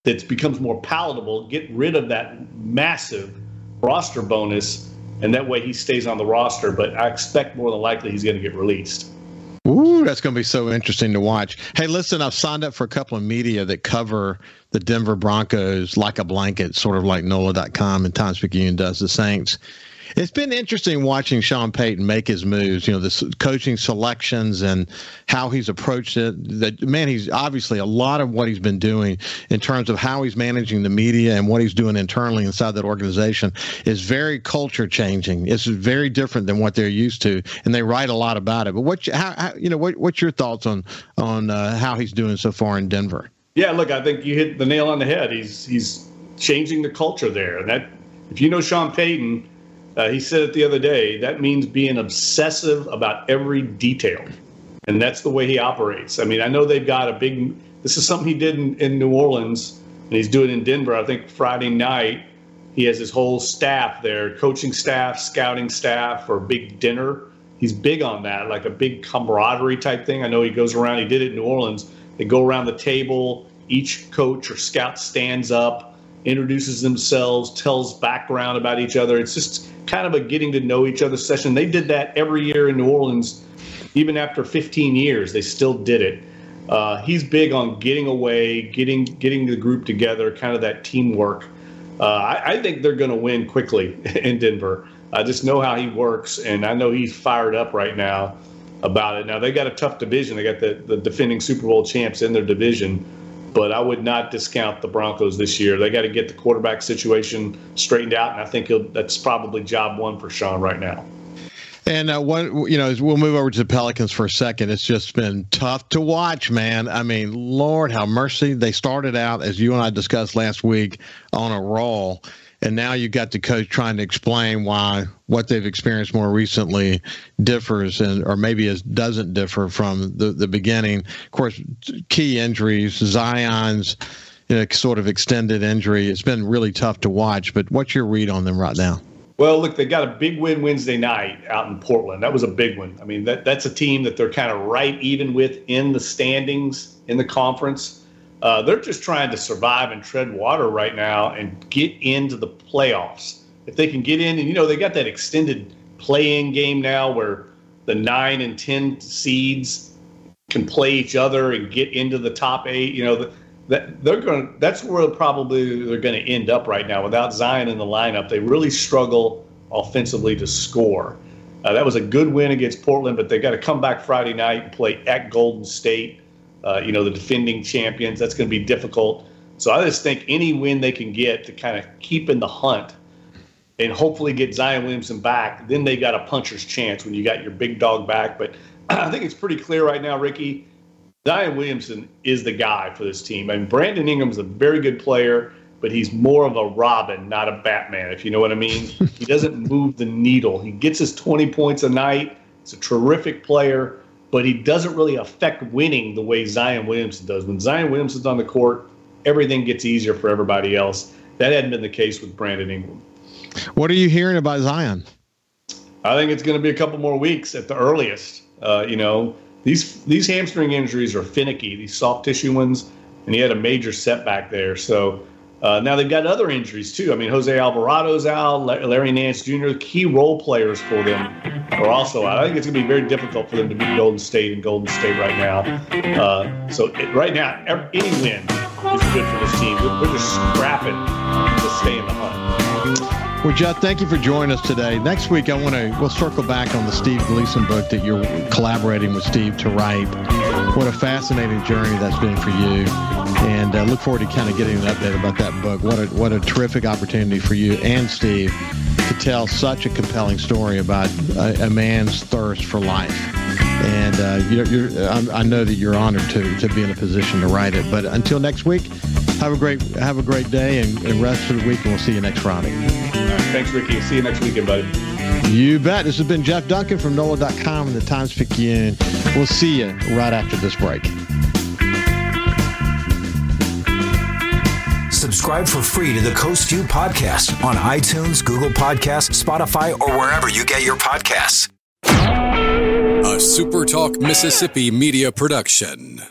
that 0.05 0.27
becomes 0.29 0.61
more 0.61 0.81
palatable, 0.83 1.49
get 1.49 1.69
rid 1.71 1.97
of 1.97 2.09
that 2.09 2.37
massive 2.57 3.35
roster 3.81 4.23
bonus 4.23 4.95
and 5.21 5.35
that 5.35 5.47
way 5.47 5.61
he 5.61 5.73
stays 5.73 6.07
on 6.07 6.17
the 6.17 6.25
roster. 6.25 6.71
But 6.71 6.97
I 6.97 7.09
expect 7.09 7.57
more 7.57 7.71
than 7.71 7.81
likely 7.81 8.13
he's 8.13 8.23
going 8.23 8.37
to 8.37 8.43
get 8.43 8.55
released. 8.55 9.11
Ooh, 9.69 10.05
that's 10.05 10.21
going 10.21 10.35
to 10.35 10.39
be 10.39 10.45
so 10.45 10.71
interesting 10.71 11.13
to 11.13 11.21
watch. 11.21 11.59
Hey, 11.77 11.87
listen, 11.87 12.23
I've 12.23 12.35
signed 12.35 12.65
up 12.65 12.73
for 12.73 12.85
a 12.85 12.89
couple 12.89 13.19
of 13.19 13.23
media 13.23 13.65
that 13.67 13.83
cover 13.83 14.39
the 14.71 14.81
Denver 14.81 15.15
Broncos 15.15 15.97
like 15.97 16.19
a 16.19 16.25
blanket, 16.25 16.75
sort 16.75 16.97
of 16.97 17.05
like 17.05 17.25
NOLA.com 17.25 18.05
and 18.05 18.15
Times 18.15 18.39
Picayune 18.41 18.77
does 18.77 18.99
the 18.99 19.09
Saints. 19.09 19.59
It's 20.17 20.31
been 20.31 20.53
interesting 20.53 21.03
watching 21.03 21.41
Sean 21.41 21.73
Payton 21.73 22.05
make 22.05 22.27
his 22.27 22.45
moves. 22.45 22.87
You 22.87 22.95
know, 22.95 23.01
the 23.01 23.35
coaching 23.39 23.77
selections 23.77 24.63
and 24.63 24.89
how 25.29 25.51
he's 25.51 25.69
approached 25.69 26.17
it. 26.17 26.61
That 26.61 26.81
man, 26.83 27.09
he's 27.09 27.29
obviously 27.29 27.79
a 27.79 27.85
lot 27.85 28.21
of 28.21 28.31
what 28.31 28.49
he's 28.49 28.59
been 28.59 28.79
doing 28.79 29.19
in 29.51 29.61
terms 29.61 29.91
of 29.91 29.99
how 29.99 30.23
he's 30.23 30.37
managing 30.37 30.83
the 30.83 30.89
media 30.89 31.37
and 31.37 31.49
what 31.49 31.61
he's 31.61 31.75
doing 31.75 31.97
internally 31.97 32.45
inside 32.45 32.73
that 32.73 32.85
organization 32.85 33.53
is 33.85 34.01
very 34.01 34.39
culture 34.39 34.87
changing. 34.87 35.47
It's 35.47 35.65
very 35.65 36.09
different 36.09 36.47
than 36.47 36.59
what 36.59 36.75
they're 36.75 36.89
used 36.89 37.23
to, 37.23 37.43
and 37.65 37.75
they 37.75 37.83
write 37.83 38.09
a 38.09 38.15
lot 38.15 38.37
about 38.37 38.67
it. 38.67 38.75
But 38.75 38.83
what, 38.83 39.07
how, 39.07 39.35
how 39.37 39.55
you 39.57 39.69
know, 39.69 39.77
what, 39.77 39.97
what's 39.97 40.21
your 40.21 40.31
thoughts 40.31 40.67
on 40.67 40.85
on 41.17 41.51
uh, 41.51 41.77
how 41.77 41.95
he's 41.97 42.13
doing 42.13 42.37
so 42.37 42.53
far 42.53 42.79
in 42.79 42.89
Denver? 42.89 43.31
Yeah, 43.55 43.73
look, 43.73 43.91
I 43.91 44.03
think 44.03 44.25
you 44.25 44.35
hit 44.35 44.59
the 44.59 44.67
nail 44.67 44.89
on 44.89 44.99
the 44.99 45.05
head. 45.05 45.33
He's 45.33 45.67
he's 45.67 46.09
changing 46.39 46.83
the 46.83 46.91
culture 46.91 47.29
there, 47.29 47.59
and 47.59 47.69
that 47.69 47.89
if 48.31 48.41
you 48.41 48.49
know 48.49 48.61
Sean 48.61 48.93
Payton 48.93 49.49
uh, 49.99 50.09
he 50.09 50.21
said 50.21 50.43
it 50.43 50.53
the 50.53 50.63
other 50.63 50.79
day. 50.79 51.19
That 51.19 51.41
means 51.41 51.67
being 51.67 51.99
obsessive 51.99 52.87
about 52.87 53.29
every 53.29 53.63
detail, 53.63 54.25
and 54.87 55.03
that's 55.03 55.23
the 55.23 55.31
way 55.31 55.47
he 55.47 55.59
operates. 55.59 56.21
I 56.21 56.25
mean, 56.25 56.41
I 56.41 56.47
know 56.47 56.65
they've 56.65 56.87
got 56.87 57.09
a 57.09 57.15
big. 57.15 57.55
This 57.83 57.97
is 57.97 58.07
something 58.07 58.29
he 58.29 58.35
did 58.35 58.59
in, 58.59 58.77
in 58.77 58.99
New 58.99 59.13
Orleans, 59.13 59.81
and 60.05 60.13
he's 60.13 60.29
doing 60.29 60.51
in 60.51 60.63
Denver. 60.63 60.95
I 60.95 61.05
think 61.05 61.29
Friday 61.29 61.69
night 61.69 62.25
he 62.77 62.85
has 62.85 62.97
his 62.97 63.11
whole 63.11 63.41
staff 63.41 64.01
there, 64.01 64.37
coaching 64.37 64.73
staff, 64.73 65.19
scouting 65.19 65.69
staff, 65.69 66.27
for 66.27 66.37
a 66.37 66.41
big 66.41 66.79
dinner. 66.79 67.23
He's 67.59 67.73
big 67.73 68.03
on 68.03 68.23
that, 68.23 68.49
like 68.49 68.67
a 68.67 68.71
big 68.71 69.03
camaraderie 69.03 69.79
type 69.79 70.07
thing. 70.07 70.23
I 70.23 70.29
know 70.29 70.43
he 70.43 70.51
goes 70.51 70.77
around. 70.77 70.99
He 70.99 71.07
did 71.07 71.23
it 71.23 71.31
in 71.31 71.35
New 71.35 71.43
Orleans. 71.43 71.91
They 72.19 72.25
go 72.25 72.47
around 72.47 72.67
the 72.67 72.79
table. 72.79 73.49
Each 73.69 74.09
coach 74.13 74.49
or 74.49 74.57
scout 74.57 74.97
stands 74.97 75.51
up 75.51 75.88
introduces 76.25 76.83
themselves, 76.83 77.53
tells 77.61 77.99
background 78.01 78.59
about 78.59 78.81
each 78.81 78.97
other. 78.97 79.19
It's 79.19 79.35
just 79.35 79.69
kind 79.87 80.07
of 80.07 80.15
a 80.15 80.21
getting 80.21 80.53
to 80.53 80.61
know 80.61 80.87
each 80.87 81.03
other 81.03 81.17
session. 81.17 81.55
They 81.55 81.67
did 81.67 81.89
that 81.89 82.17
every 82.17 82.45
year 82.45 82.69
in 82.69 82.77
New 82.77 82.89
Orleans, 82.89 83.45
even 83.95 84.17
after 84.17 84.45
15 84.45 84.97
years, 84.97 85.33
they 85.33 85.41
still 85.41 85.75
did 85.75 86.03
it. 86.03 86.23
Uh, 86.69 87.01
he's 87.03 87.25
big 87.25 87.53
on 87.53 87.79
getting 87.81 88.07
away, 88.07 88.63
getting 88.63 89.05
getting 89.05 89.47
the 89.47 89.57
group 89.57 89.87
together, 89.87 90.35
kind 90.37 90.55
of 90.55 90.61
that 90.61 90.85
teamwork. 90.85 91.47
Uh, 91.99 92.05
I, 92.05 92.53
I, 92.53 92.63
think 92.63 92.83
they're 92.83 92.95
going 92.95 93.11
to 93.11 93.17
win 93.17 93.49
quickly 93.49 93.97
in 94.23 94.39
Denver. 94.39 94.87
I 95.13 95.23
just 95.23 95.45
know 95.45 95.61
how 95.61 95.77
he 95.77 95.89
works, 95.89 96.39
and 96.39 96.67
I 96.67 96.75
know 96.75 96.93
he's 96.93 97.17
fired 97.17 97.55
up 97.55 97.73
right 97.73 97.97
now 97.97 98.37
about 98.83 99.21
it. 99.21 99.27
Now 99.27 99.39
they 99.39 99.51
got 99.51 99.67
a 99.67 99.71
tough 99.71 99.99
division. 99.99 100.37
They 100.37 100.43
got 100.43 100.61
the, 100.61 100.75
the 100.87 100.99
defending 100.99 101.41
Super 101.41 101.67
Bowl 101.67 101.85
champs 101.85 102.21
in 102.21 102.35
their 102.35 102.45
division, 102.45 103.05
but 103.59 103.73
I 103.73 103.81
would 103.81 104.05
not 104.05 104.31
discount 104.31 104.83
the 104.83 104.87
Broncos 104.87 105.37
this 105.37 105.59
year. 105.59 105.77
They 105.79 105.91
got 105.91 106.03
to 106.03 106.09
get 106.09 106.29
the 106.29 106.35
quarterback 106.35 106.81
situation 106.81 107.59
straightened 107.75 108.15
out, 108.15 108.31
and 108.31 108.41
I 108.41 108.45
think 108.45 108.71
that's 108.95 109.19
probably 109.19 109.65
job 109.65 109.99
one 109.99 110.21
for 110.21 110.31
Sean 110.31 110.61
right 110.61 110.79
now. 110.79 111.09
And 111.87 112.11
uh, 112.11 112.21
you 112.67 112.77
know, 112.77 112.95
we'll 113.01 113.17
move 113.17 113.35
over 113.35 113.51
to 113.51 113.59
the 113.59 113.65
Pelicans 113.65 114.13
for 114.13 114.27
a 114.27 114.31
second. 114.31 114.71
It's 114.71 114.83
just 114.83 115.15
been 115.15 115.47
tough 115.51 115.89
to 115.91 116.01
watch, 116.01 116.51
man. 116.51 116.89
I 116.89 117.03
mean, 117.03 117.33
Lord, 117.33 117.93
how 117.93 118.07
mercy! 118.07 118.55
They 118.55 118.73
started 118.73 119.17
out 119.17 119.43
as 119.43 119.59
you 119.59 119.73
and 119.73 119.83
I 119.83 119.91
discussed 119.91 120.37
last 120.37 120.63
week 120.63 121.01
on 121.33 121.53
a 121.53 121.61
roll, 121.61 122.23
and 122.61 122.77
now 122.77 122.93
you 122.93 123.09
got 123.09 123.31
the 123.31 123.39
coach 123.39 123.69
trying 123.69 123.97
to 123.97 124.03
explain 124.03 124.65
why 124.65 125.05
what 125.27 125.49
they've 125.49 125.65
experienced 125.65 126.13
more 126.15 126.31
recently 126.31 127.01
differs 127.43 128.01
and 128.01 128.25
or 128.27 128.37
maybe 128.37 128.67
is 128.67 128.83
doesn't 128.83 129.33
differ 129.33 129.69
from 129.69 130.17
the 130.17 130.33
the 130.33 130.49
beginning. 130.49 130.99
Of 131.01 131.31
course, 131.31 131.61
key 132.09 132.39
injuries, 132.39 132.95
Zion's 132.95 133.97
you 134.49 134.57
know, 134.57 134.67
sort 134.71 134.99
of 134.99 135.07
extended 135.07 135.63
injury. 135.63 136.09
It's 136.09 136.23
been 136.23 136.47
really 136.47 136.73
tough 136.73 137.01
to 137.01 137.11
watch. 137.11 137.55
But 137.55 137.71
what's 137.71 137.95
your 137.95 138.07
read 138.07 138.31
on 138.31 138.45
them 138.45 138.59
right 138.59 138.77
now? 138.77 139.01
Well, 139.39 139.61
look, 139.61 139.77
they 139.77 139.85
got 139.85 140.03
a 140.03 140.19
big 140.19 140.41
win 140.41 140.63
Wednesday 140.63 140.97
night 140.97 141.39
out 141.49 141.69
in 141.69 141.79
Portland. 141.79 142.25
That 142.25 142.33
was 142.33 142.43
a 142.43 142.49
big 142.49 142.77
one. 142.77 142.99
I 143.01 143.05
mean, 143.05 143.25
that 143.25 143.45
that's 143.45 143.65
a 143.65 143.73
team 143.73 144.03
that 144.03 144.17
they're 144.17 144.33
kind 144.33 144.51
of 144.51 144.63
right 144.63 145.01
even 145.01 145.33
with 145.33 145.61
in 145.69 145.93
the 145.93 146.01
standings 146.01 146.97
in 147.07 147.19
the 147.19 147.25
conference. 147.25 148.05
Uh, 148.43 148.63
they're 148.63 148.81
just 148.81 149.01
trying 149.01 149.31
to 149.31 149.37
survive 149.37 149.93
and 149.93 150.03
tread 150.03 150.33
water 150.33 150.69
right 150.69 150.97
now 150.97 151.31
and 151.31 151.71
get 151.71 151.93
into 152.01 152.37
the 152.37 152.49
playoffs. 152.49 153.43
If 153.67 153.77
they 153.77 153.87
can 153.87 154.03
get 154.03 154.21
in, 154.21 154.41
and 154.41 154.49
you 154.49 154.55
know, 154.55 154.67
they 154.67 154.77
got 154.77 154.95
that 154.95 155.07
extended 155.07 155.73
play-in 155.99 156.53
game 156.53 156.81
now 156.81 157.11
where 157.11 157.47
the 157.87 157.95
nine 157.95 158.41
and 158.41 158.59
ten 158.59 159.01
seeds 159.01 159.95
can 160.51 160.67
play 160.67 160.91
each 160.91 161.15
other 161.15 161.53
and 161.53 161.71
get 161.71 161.93
into 161.93 162.19
the 162.19 162.31
top 162.31 162.67
eight. 162.67 162.93
You 162.93 163.05
know, 163.05 163.33
that 163.69 164.03
they're 164.03 164.21
going. 164.21 164.55
That's 164.59 164.83
where 164.83 165.09
probably 165.09 165.85
they're 165.85 166.01
going 166.01 166.25
to 166.25 166.31
end 166.31 166.51
up 166.51 166.67
right 166.67 166.87
now. 166.87 167.05
Without 167.05 167.33
Zion 167.33 167.69
in 167.69 167.79
the 167.79 167.85
lineup, 167.85 168.29
they 168.29 168.39
really 168.39 168.71
struggle 168.71 169.47
offensively 169.71 170.35
to 170.37 170.47
score. 170.47 171.17
Uh, 171.65 171.73
that 171.73 171.85
was 171.85 171.97
a 171.97 172.01
good 172.01 172.33
win 172.33 172.51
against 172.51 172.83
Portland, 172.83 173.17
but 173.17 173.29
they 173.29 173.39
got 173.39 173.51
to 173.51 173.59
come 173.59 173.81
back 173.81 174.01
Friday 174.01 174.33
night 174.33 174.63
and 174.65 174.73
play 174.73 175.05
at 175.07 175.31
Golden 175.31 175.65
State 175.65 176.21
uh, 176.65 176.81
you 176.85 176.93
know, 176.93 177.05
the 177.05 177.11
defending 177.11 177.63
champions. 177.63 178.19
That's 178.19 178.35
going 178.35 178.49
to 178.49 178.51
be 178.51 178.65
difficult. 178.65 179.27
So 179.59 179.73
I 179.73 179.85
just 179.85 180.03
think 180.03 180.25
any 180.29 180.53
win 180.53 180.81
they 180.81 180.93
can 180.93 181.13
get 181.13 181.45
to 181.45 181.53
kind 181.53 181.77
of 181.77 181.87
keep 182.01 182.31
in 182.31 182.41
the 182.41 182.49
hunt 182.49 182.95
and 183.79 183.93
hopefully 183.93 184.33
get 184.33 184.55
Zion 184.55 184.83
Williamson 184.85 185.21
back, 185.21 185.69
then 185.69 185.85
they 185.85 185.97
got 185.97 186.15
a 186.15 186.21
puncher's 186.27 186.65
chance 186.65 187.05
when 187.05 187.15
you 187.15 187.23
got 187.25 187.43
your 187.43 187.53
big 187.53 187.79
dog 187.79 188.07
back. 188.07 188.39
But 188.39 188.55
I 188.91 189.11
think 189.11 189.25
it's 189.25 189.35
pretty 189.35 189.57
clear 189.57 189.87
right 189.87 190.03
now, 190.03 190.19
Ricky. 190.19 190.67
Zion 191.29 191.57
Williamson 191.57 192.09
is 192.25 192.45
the 192.45 192.53
guy 192.53 192.93
for 192.95 193.05
this 193.05 193.23
team. 193.23 193.51
I 193.51 193.57
mean, 193.59 193.67
Brandon 193.67 194.09
Ingram's 194.09 194.39
a 194.39 194.43
very 194.43 194.81
good 194.81 194.99
player, 194.99 195.53
but 195.81 195.93
he's 195.93 196.11
more 196.11 196.47
of 196.47 196.57
a 196.57 196.69
Robin, 196.69 197.29
not 197.29 197.49
a 197.49 197.61
Batman, 197.63 198.11
if 198.13 198.25
you 198.25 198.31
know 198.31 198.41
what 198.41 198.51
I 198.51 198.55
mean. 198.55 198.87
he 199.19 199.27
doesn't 199.27 199.69
move 199.69 199.99
the 199.99 200.07
needle. 200.07 200.61
He 200.61 200.71
gets 200.71 200.99
his 200.99 201.15
20 201.15 201.53
points 201.53 201.83
a 201.83 201.89
night. 201.89 202.39
He's 202.63 202.73
a 202.73 202.77
terrific 202.79 203.45
player 203.45 204.01
but 204.31 204.45
he 204.45 204.53
doesn't 204.53 204.95
really 204.95 205.17
affect 205.17 205.63
winning 205.73 206.15
the 206.15 206.23
way 206.23 206.45
Zion 206.45 206.87
Williamson 206.87 207.27
does. 207.27 207.45
When 207.45 207.59
Zion 207.61 207.91
Williamson's 207.91 208.27
on 208.27 208.37
the 208.37 208.45
court, 208.45 208.89
everything 209.25 209.65
gets 209.65 209.85
easier 209.85 210.15
for 210.15 210.29
everybody 210.29 210.77
else. 210.77 211.15
That 211.39 211.53
hadn't 211.53 211.71
been 211.71 211.83
the 211.83 211.89
case 211.89 212.21
with 212.21 212.37
Brandon 212.37 212.71
Ingram. 212.71 213.01
What 213.75 213.91
are 213.91 213.95
you 213.95 214.09
hearing 214.09 214.37
about 214.37 214.61
Zion? 214.61 215.05
I 216.05 216.15
think 216.15 216.31
it's 216.31 216.43
going 216.43 216.59
to 216.59 216.63
be 216.63 216.71
a 216.71 216.75
couple 216.75 216.99
more 216.99 217.19
weeks 217.19 217.55
at 217.55 217.69
the 217.69 217.77
earliest. 217.77 218.43
Uh, 218.61 218.85
you 218.87 218.97
know, 218.97 219.35
these 219.69 220.03
these 220.05 220.27
hamstring 220.27 220.73
injuries 220.73 221.15
are 221.15 221.23
finicky. 221.23 221.77
These 221.77 221.95
soft 221.95 222.25
tissue 222.25 222.55
ones, 222.55 222.91
and 223.27 223.35
he 223.35 223.41
had 223.41 223.51
a 223.51 223.55
major 223.55 223.93
setback 223.93 224.51
there. 224.51 224.77
So 224.77 225.27
uh, 225.61 225.81
now 225.81 225.95
they've 225.95 226.09
got 226.09 226.27
other 226.27 226.49
injuries 226.49 226.91
too. 226.91 227.13
I 227.13 227.17
mean, 227.17 227.29
Jose 227.29 227.53
Alvarado's 227.53 228.25
out, 228.25 228.65
Larry 228.65 229.13
Nance 229.13 229.43
Jr., 229.43 229.75
key 229.79 230.07
role 230.07 230.41
players 230.41 230.81
for 230.81 231.03
them 231.03 231.31
are 231.73 231.89
also 231.89 232.25
out. 232.25 232.39
I 232.39 232.47
think 232.47 232.57
it's 232.57 232.67
going 232.67 232.77
to 232.77 232.81
be 232.81 232.87
very 232.87 233.07
difficult 233.07 233.51
for 233.51 233.57
them 233.57 233.69
to 233.69 233.75
beat 233.75 233.95
Golden 233.95 234.19
State 234.19 234.55
and 234.55 234.63
Golden 234.63 234.89
State 234.89 235.19
right 235.21 235.37
now. 235.37 235.59
Uh, 236.19 236.71
so 236.71 236.87
it, 236.87 237.15
right 237.15 237.35
now, 237.35 237.63
any 237.93 238.11
win 238.23 238.41
is 238.41 239.13
good 239.13 239.27
for 239.27 239.39
this 239.41 239.61
team. 239.61 239.75
We're, 239.83 240.01
we're 240.01 240.13
just 240.13 240.33
scrapping 240.33 240.97
to 241.63 241.71
stay 241.77 241.99
in 241.99 242.07
the 242.07 242.13
hunt. 242.15 243.18
Well, 243.45 243.55
Jeff, 243.55 243.81
thank 243.81 244.01
you 244.01 244.09
for 244.09 244.17
joining 244.17 244.51
us 244.53 244.61
today. 244.67 244.99
Next 244.99 245.31
week, 245.31 245.49
I 245.49 245.55
want 245.55 245.77
to 245.77 245.97
we'll 246.01 246.11
circle 246.11 246.43
back 246.43 246.75
on 246.75 246.87
the 246.87 246.91
Steve 246.91 247.25
Gleason 247.29 247.65
book 247.67 247.89
that 247.89 248.05
you're 248.05 248.25
collaborating 248.51 249.15
with 249.15 249.23
Steve 249.23 249.57
to 249.59 249.71
write. 249.71 250.07
What 250.77 250.89
a 250.89 250.93
fascinating 250.93 251.63
journey 251.65 251.97
that's 251.99 252.19
been 252.19 252.37
for 252.37 252.51
you 252.51 252.85
and 253.47 253.77
uh, 253.77 253.85
look 253.85 254.01
forward 254.01 254.21
to 254.21 254.27
kind 254.27 254.51
of 254.51 254.57
getting 254.57 254.77
an 254.79 254.83
update 254.83 255.17
about 255.17 255.39
that 255.39 255.63
book. 255.63 255.85
What 255.85 256.01
a 256.01 256.07
what 256.07 256.33
a 256.33 256.41
terrific 256.41 256.85
opportunity 256.85 257.39
for 257.39 257.55
you 257.55 257.75
and 257.75 258.11
Steve 258.11 258.53
to 259.07 259.15
tell 259.21 259.47
such 259.47 259.87
a 259.87 259.91
compelling 259.91 260.39
story 260.39 260.79
about 260.79 261.09
a, 261.37 261.67
a 261.67 261.71
man's 261.71 262.25
thirst 262.25 262.65
for 262.65 262.81
life. 262.81 263.17
And 263.85 264.17
uh, 264.17 264.49
you're, 264.51 264.67
you're, 264.67 265.09
I 265.11 265.45
know 265.45 265.63
that 265.63 265.75
you're 265.75 265.95
honored 265.95 266.29
to 266.31 266.59
to 266.59 266.69
be 266.75 266.83
in 266.83 266.91
a 266.91 266.95
position 266.95 267.41
to 267.43 267.47
write 267.47 267.75
it. 267.75 267.89
But 267.89 268.05
until 268.05 268.41
next 268.41 268.65
week, 268.65 268.87
have 269.39 269.53
a 269.53 269.57
great 269.57 269.81
have 269.93 270.19
a 270.19 270.23
great 270.23 270.51
day 270.51 270.81
and, 270.81 271.01
and 271.05 271.23
rest 271.23 271.49
of 271.51 271.61
the 271.61 271.69
week, 271.69 271.79
and 271.85 271.93
we'll 271.93 271.99
see 271.99 272.15
you 272.15 272.21
next 272.21 272.41
Friday. 272.41 273.28
Thanks, 273.49 273.71
Ricky. 273.73 274.01
See 274.01 274.17
you 274.17 274.23
next 274.23 274.41
weekend, 274.41 274.67
buddy. 274.67 274.87
You 275.49 275.79
bet. 275.79 276.05
This 276.05 276.19
has 276.19 276.27
been 276.27 276.43
Jeff 276.43 276.69
Duncan 276.69 276.99
from 276.99 277.17
NOLA.com 277.17 277.89
and 277.89 277.97
the 277.97 278.05
Times 278.05 278.35
Picayune. 278.35 278.97
We'll 279.35 279.47
see 279.47 279.79
you 279.81 279.91
right 280.17 280.33
after 280.33 280.57
this 280.57 280.77
break. 280.77 281.05
Subscribe 285.13 285.67
for 285.67 285.83
free 285.83 286.15
to 286.15 286.21
the 286.21 286.33
Coast 286.35 286.69
View 286.69 286.83
podcast 286.85 287.65
on 287.65 287.75
iTunes, 287.77 288.45
Google 288.45 288.71
Podcasts, 288.71 289.43
Spotify, 289.43 289.99
or 290.01 290.17
wherever 290.17 290.49
you 290.49 290.65
get 290.65 290.85
your 290.85 290.97
podcasts. 290.97 291.69
A 292.05 293.41
SuperTalk 293.41 294.21
Mississippi 294.21 294.91
media 294.91 295.33
production. 295.33 296.23